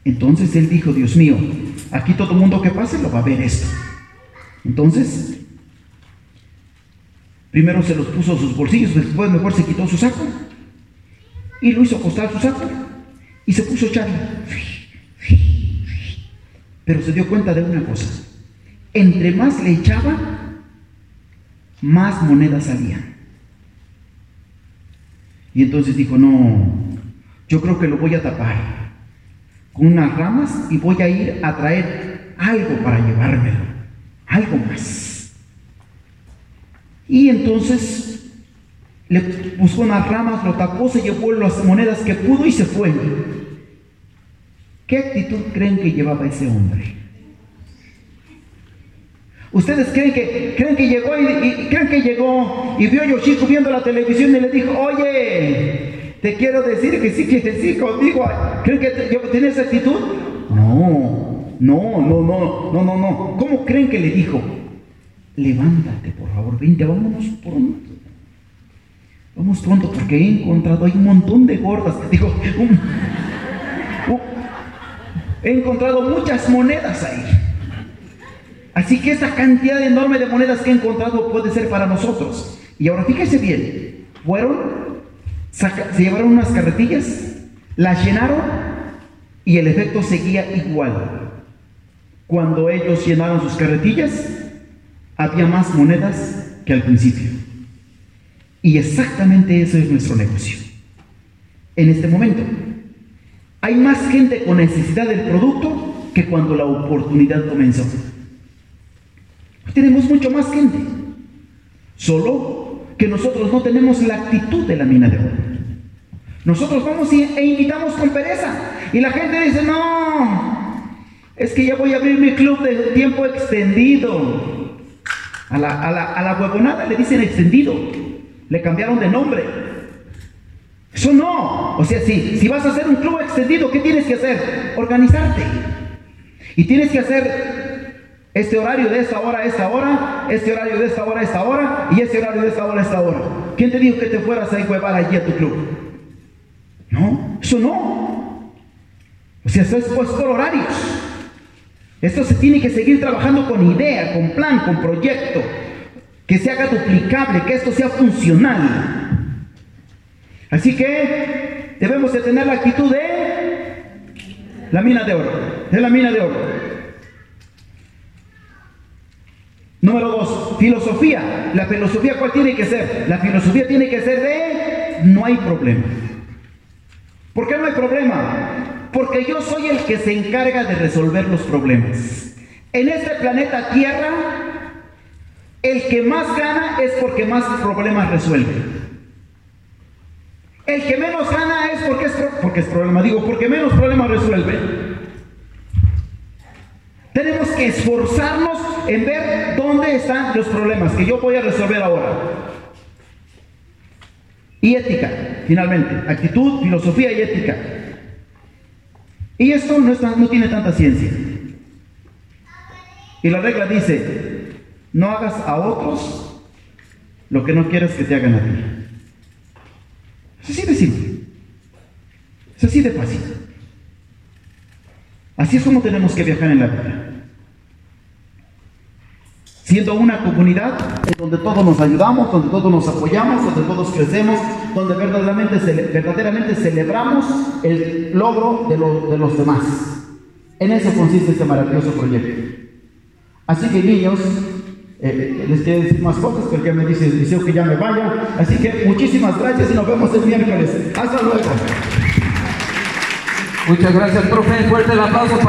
Entonces 0.04 0.54
él 0.54 0.68
dijo, 0.68 0.92
Dios 0.92 1.16
mío, 1.16 1.38
aquí 1.92 2.12
todo 2.12 2.32
el 2.32 2.36
mundo 2.36 2.60
que 2.60 2.68
pase 2.68 2.98
lo 2.98 3.10
va 3.10 3.20
a 3.20 3.22
ver 3.22 3.40
esto. 3.40 3.68
Entonces, 4.66 5.38
primero 7.50 7.82
se 7.82 7.94
los 7.94 8.06
puso 8.06 8.36
sus 8.38 8.56
bolsillos, 8.56 8.94
después 8.94 9.30
mejor 9.30 9.52
se 9.52 9.64
quitó 9.64 9.86
su 9.86 9.96
saco 9.96 10.26
y 11.60 11.72
lo 11.72 11.82
hizo 11.82 11.96
acostar 11.96 12.32
su 12.32 12.38
saco 12.38 12.68
y 13.46 13.52
se 13.52 13.62
puso 13.62 13.86
a 13.86 13.88
echarle. 13.88 14.14
Pero 16.84 17.02
se 17.02 17.12
dio 17.12 17.28
cuenta 17.28 17.54
de 17.54 17.62
una 17.62 17.84
cosa. 17.84 18.06
Entre 18.92 19.30
más 19.32 19.62
le 19.62 19.72
echaba, 19.72 20.16
más 21.80 22.22
monedas 22.22 22.64
salían. 22.64 23.14
Y 25.54 25.62
entonces 25.64 25.96
dijo, 25.96 26.16
no, 26.16 26.72
yo 27.48 27.60
creo 27.60 27.78
que 27.78 27.88
lo 27.88 27.98
voy 27.98 28.14
a 28.14 28.22
tapar 28.22 28.80
con 29.72 29.86
unas 29.86 30.16
ramas 30.16 30.66
y 30.70 30.78
voy 30.78 31.00
a 31.00 31.08
ir 31.08 31.40
a 31.44 31.56
traer 31.56 32.34
algo 32.38 32.82
para 32.82 33.04
llevármelo, 33.06 33.64
algo 34.26 34.56
más. 34.56 35.19
Y 37.10 37.28
entonces 37.28 38.30
le 39.08 39.20
buscó 39.58 39.82
unas 39.82 40.06
ramas, 40.08 40.44
lo 40.44 40.54
tapó, 40.54 40.88
se 40.88 41.02
llevó 41.02 41.32
las 41.32 41.64
monedas 41.64 41.98
que 41.98 42.14
pudo 42.14 42.46
y 42.46 42.52
se 42.52 42.64
fue. 42.64 42.92
¿Qué 44.86 44.98
actitud 44.98 45.40
creen 45.52 45.78
que 45.78 45.90
llevaba 45.90 46.24
ese 46.24 46.46
hombre? 46.46 46.94
¿Ustedes 49.50 49.88
creen 49.88 50.12
que, 50.12 50.54
creen 50.56 50.76
que 50.76 50.88
llegó 50.88 51.18
y, 51.18 51.66
creen 51.66 51.88
que 51.88 52.00
llegó 52.00 52.76
y 52.78 52.86
vio 52.86 53.02
a 53.02 53.06
Yoshiko 53.06 53.44
viendo 53.44 53.70
la 53.70 53.82
televisión 53.82 54.36
y 54.36 54.40
le 54.40 54.48
dijo, 54.48 54.70
oye, 54.78 56.14
te 56.22 56.34
quiero 56.34 56.62
decir 56.62 57.00
que 57.00 57.10
sí 57.10 57.26
quieres 57.26 57.56
decir 57.56 57.80
conmigo? 57.80 58.24
¿Creen 58.62 58.78
que 58.78 59.18
tiene 59.32 59.48
esa 59.48 59.62
actitud? 59.62 59.98
No, 60.48 61.56
no, 61.58 62.00
no, 62.00 62.22
no, 62.22 62.72
no, 62.72 62.84
no, 62.84 62.96
no. 62.96 63.36
¿Cómo 63.36 63.64
creen 63.64 63.90
que 63.90 63.98
le 63.98 64.10
dijo? 64.10 64.59
Levántate, 65.40 66.10
por 66.10 66.28
favor, 66.34 66.58
vente, 66.58 66.84
vámonos 66.84 67.24
pronto. 67.42 67.90
Vamos 69.34 69.60
pronto 69.60 69.90
porque 69.90 70.16
he 70.16 70.42
encontrado 70.42 70.84
hay 70.84 70.92
un 70.92 71.04
montón 71.04 71.46
de 71.46 71.56
gordas. 71.56 71.94
Digo, 72.10 72.34
He 75.42 75.50
encontrado 75.50 76.02
muchas 76.02 76.46
monedas 76.50 77.02
ahí. 77.02 77.24
Así 78.74 79.00
que 79.00 79.12
esa 79.12 79.34
cantidad 79.34 79.82
enorme 79.82 80.18
de 80.18 80.26
monedas 80.26 80.60
que 80.60 80.70
he 80.70 80.74
encontrado 80.74 81.32
puede 81.32 81.50
ser 81.50 81.70
para 81.70 81.86
nosotros. 81.86 82.58
Y 82.78 82.88
ahora 82.88 83.04
fíjese 83.04 83.38
bien, 83.38 84.04
fueron, 84.26 84.58
se 85.50 85.70
llevaron 85.96 86.32
unas 86.32 86.50
carretillas, 86.50 87.38
las 87.76 88.04
llenaron 88.04 88.40
y 89.46 89.56
el 89.56 89.68
efecto 89.68 90.02
seguía 90.02 90.54
igual. 90.54 91.30
Cuando 92.26 92.68
ellos 92.68 93.06
llenaron 93.06 93.40
sus 93.40 93.54
carretillas, 93.54 94.49
había 95.20 95.46
más 95.46 95.74
monedas 95.74 96.46
que 96.64 96.72
al 96.72 96.82
principio. 96.82 97.28
Y 98.62 98.78
exactamente 98.78 99.60
eso 99.60 99.76
es 99.76 99.90
nuestro 99.90 100.16
negocio. 100.16 100.58
En 101.76 101.90
este 101.90 102.08
momento, 102.08 102.42
hay 103.60 103.74
más 103.74 104.08
gente 104.10 104.44
con 104.44 104.56
necesidad 104.56 105.06
del 105.06 105.20
producto 105.22 106.10
que 106.14 106.24
cuando 106.24 106.56
la 106.56 106.64
oportunidad 106.64 107.46
comenzó. 107.48 107.84
Tenemos 109.74 110.04
mucho 110.04 110.30
más 110.30 110.50
gente. 110.50 110.78
Solo 111.96 112.86
que 112.96 113.06
nosotros 113.06 113.52
no 113.52 113.62
tenemos 113.62 114.02
la 114.02 114.14
actitud 114.14 114.66
de 114.66 114.76
la 114.76 114.84
mina 114.84 115.10
de 115.10 115.18
oro. 115.18 115.32
Nosotros 116.46 116.82
vamos 116.82 117.12
e 117.12 117.44
invitamos 117.44 117.92
con 117.92 118.08
pereza. 118.08 118.54
Y 118.94 119.00
la 119.00 119.10
gente 119.10 119.38
dice, 119.42 119.62
no, 119.64 120.96
es 121.36 121.52
que 121.52 121.66
ya 121.66 121.76
voy 121.76 121.92
a 121.92 121.96
abrir 121.96 122.18
mi 122.18 122.32
club 122.32 122.62
de 122.62 122.74
tiempo 122.94 123.26
extendido. 123.26 124.59
A 125.50 125.58
la, 125.58 125.82
a 125.82 125.90
la, 125.90 126.04
a 126.12 126.22
la 126.22 126.40
huevonada 126.40 126.86
le 126.86 126.96
dicen 126.96 127.22
extendido. 127.22 127.74
Le 128.48 128.62
cambiaron 128.62 128.98
de 128.98 129.08
nombre. 129.08 129.44
Eso 130.94 131.12
no. 131.12 131.76
O 131.76 131.84
sea, 131.84 132.00
si, 132.00 132.38
si 132.38 132.48
vas 132.48 132.64
a 132.64 132.70
hacer 132.70 132.88
un 132.88 132.96
club 132.96 133.20
extendido, 133.20 133.70
¿qué 133.70 133.80
tienes 133.80 134.06
que 134.06 134.14
hacer? 134.14 134.74
Organizarte. 134.76 135.42
Y 136.56 136.64
tienes 136.64 136.90
que 136.90 136.98
hacer 136.98 138.00
este 138.32 138.58
horario 138.58 138.88
de 138.88 139.00
esta 139.00 139.20
hora 139.20 139.38
a 139.38 139.44
esta 139.44 139.68
hora, 139.68 140.26
este 140.30 140.52
horario 140.52 140.78
de 140.78 140.86
esta 140.86 141.04
hora 141.04 141.20
a 141.20 141.24
esta 141.24 141.42
hora 141.42 141.88
y 141.90 142.00
este 142.00 142.18
horario 142.18 142.42
de 142.42 142.48
esta 142.48 142.64
hora 142.64 142.80
a 142.80 142.84
esta 142.84 143.00
hora. 143.00 143.22
¿Quién 143.56 143.70
te 143.70 143.78
dijo 143.78 143.98
que 143.98 144.06
te 144.06 144.20
fueras 144.20 144.52
a 144.52 144.58
encuevar 144.58 144.94
allí 144.94 145.16
a 145.16 145.24
tu 145.24 145.32
club? 145.32 145.66
No, 146.90 147.38
eso 147.42 147.58
no. 147.58 148.52
O 149.44 149.48
sea, 149.48 149.62
eso 149.62 149.76
es 149.78 149.84
por 149.84 150.06
horarios. 150.06 150.66
Esto 152.02 152.24
se 152.24 152.34
tiene 152.34 152.60
que 152.60 152.70
seguir 152.70 153.00
trabajando 153.00 153.46
con 153.48 153.70
idea, 153.72 154.14
con 154.14 154.30
plan, 154.30 154.60
con 154.60 154.80
proyecto, 154.80 155.42
que 156.26 156.38
se 156.38 156.50
haga 156.50 156.66
duplicable, 156.66 157.42
que 157.44 157.54
esto 157.54 157.72
sea 157.72 157.88
funcional. 157.90 159.48
Así 160.50 160.74
que 160.74 161.76
debemos 161.78 162.12
de 162.12 162.20
tener 162.20 162.46
la 162.46 162.54
actitud 162.54 162.90
de 162.90 163.00
la 164.72 164.82
mina 164.82 165.04
de 165.04 165.14
oro, 165.14 165.66
de 165.70 165.80
la 165.80 165.90
mina 165.90 166.10
de 166.10 166.20
oro. 166.20 166.60
Número 169.82 170.08
dos, 170.08 170.56
filosofía. 170.58 171.52
La 171.54 171.66
filosofía, 171.66 172.18
¿cuál 172.18 172.32
tiene 172.32 172.54
que 172.54 172.64
ser? 172.64 173.06
La 173.08 173.18
filosofía 173.18 173.66
tiene 173.66 173.88
que 173.88 174.00
ser 174.02 174.20
de 174.20 175.04
no 175.04 175.24
hay 175.24 175.36
problema. 175.36 175.84
¿Por 177.34 177.48
qué 177.48 177.56
no 177.56 177.66
hay 177.66 177.72
problema? 177.72 178.79
Porque 178.92 179.24
yo 179.24 179.40
soy 179.40 179.68
el 179.68 179.78
que 179.84 179.98
se 179.98 180.12
encarga 180.12 180.64
de 180.64 180.74
resolver 180.74 181.26
los 181.28 181.42
problemas. 181.42 182.34
En 182.72 182.88
este 182.88 183.10
planeta 183.16 183.70
Tierra, 183.70 184.10
el 185.62 185.82
que 185.88 186.02
más 186.02 186.36
gana 186.36 186.78
es 186.82 186.92
porque 187.00 187.24
más 187.24 187.44
problemas 187.60 188.10
resuelve. 188.10 188.52
El 190.66 190.82
que 190.82 190.96
menos 190.96 191.30
gana 191.30 191.72
es 191.72 191.80
porque 191.82 192.04
es, 192.06 192.12
porque 192.40 192.60
es 192.60 192.66
problema, 192.66 193.02
digo, 193.02 193.24
porque 193.24 193.48
menos 193.48 193.72
problemas 193.72 194.08
resuelve. 194.08 194.58
Tenemos 197.12 197.48
que 197.50 197.66
esforzarnos 197.66 198.58
en 198.88 199.04
ver 199.04 199.56
dónde 199.56 199.96
están 199.96 200.36
los 200.36 200.46
problemas 200.46 200.92
que 200.92 201.04
yo 201.04 201.18
voy 201.18 201.36
a 201.36 201.42
resolver 201.42 201.82
ahora. 201.82 202.12
Y 204.60 204.76
ética, 204.76 205.10
finalmente. 205.46 206.10
Actitud, 206.10 206.62
filosofía 206.62 207.12
y 207.12 207.22
ética. 207.22 207.56
Y 209.40 209.52
esto 209.52 209.78
no, 209.78 210.28
tiene 210.28 210.48
tanta 210.48 210.70
ciencia. 210.70 211.10
Y 213.22 213.30
la 213.30 213.40
regla 213.40 213.64
dice, 213.64 214.52
no 214.92 215.08
hagas 215.08 215.32
a 215.46 215.56
otros 215.56 216.42
lo 217.30 217.42
que 217.42 217.54
no 217.54 217.70
quieras 217.70 217.92
que 217.92 218.04
te 218.04 218.16
hagan 218.16 218.34
a 218.34 218.38
ti. 218.40 218.50
Es 220.42 220.50
así 220.50 220.66
de 220.66 220.74
simple. 220.74 221.08
Es 222.54 222.64
así 222.64 222.82
de 222.82 222.90
fácil. 222.90 223.20
Así 225.38 225.56
es 225.56 225.62
como 225.62 225.80
tenemos 225.80 226.12
que 226.12 226.22
viajar 226.22 226.50
en 226.50 226.58
la 226.58 226.66
vida. 226.66 227.09
Siendo 229.70 229.94
una 229.94 230.24
comunidad 230.24 230.72
en 231.06 231.14
donde 231.16 231.38
todos 231.38 231.64
nos 231.64 231.80
ayudamos, 231.80 232.32
donde 232.32 232.48
todos 232.48 232.72
nos 232.72 232.88
apoyamos, 232.88 233.44
donde 233.44 233.62
todos 233.72 233.90
crecemos, 233.92 234.36
donde 234.74 234.96
verdaderamente, 234.96 235.58
verdaderamente 235.92 236.56
celebramos 236.56 237.24
el 237.62 238.10
logro 238.12 238.66
de, 238.68 238.76
de 238.76 239.16
los 239.16 239.38
demás. 239.38 239.62
En 240.58 240.72
eso 240.72 240.92
consiste 240.92 241.30
este 241.30 241.44
maravilloso 241.44 241.92
proyecto. 241.92 242.66
Así 243.46 243.68
que 243.68 243.80
niños, 243.80 244.18
eh, 245.02 245.46
les 245.48 245.60
quiero 245.60 245.84
decir 245.84 246.02
más 246.02 246.16
cosas 246.16 246.46
porque 246.50 246.72
me 246.72 246.84
dice 246.84 247.08
deseo 247.08 247.44
que 247.44 247.52
ya 247.52 247.64
me 247.64 247.76
vaya. 247.76 248.34
Así 248.40 248.56
que 248.56 248.86
muchísimas 248.88 249.38
gracias 249.38 249.70
y 249.70 249.74
nos 249.74 249.86
vemos 249.86 250.12
el 250.12 250.26
miércoles. 250.26 250.70
Hasta 250.96 251.22
luego. 251.22 251.38
Muchas 253.68 253.94
gracias, 253.94 254.26
profe. 254.26 254.64
Fuerte 254.68 254.92
el 254.94 254.98
aplauso 254.98 255.36
para 255.36 255.44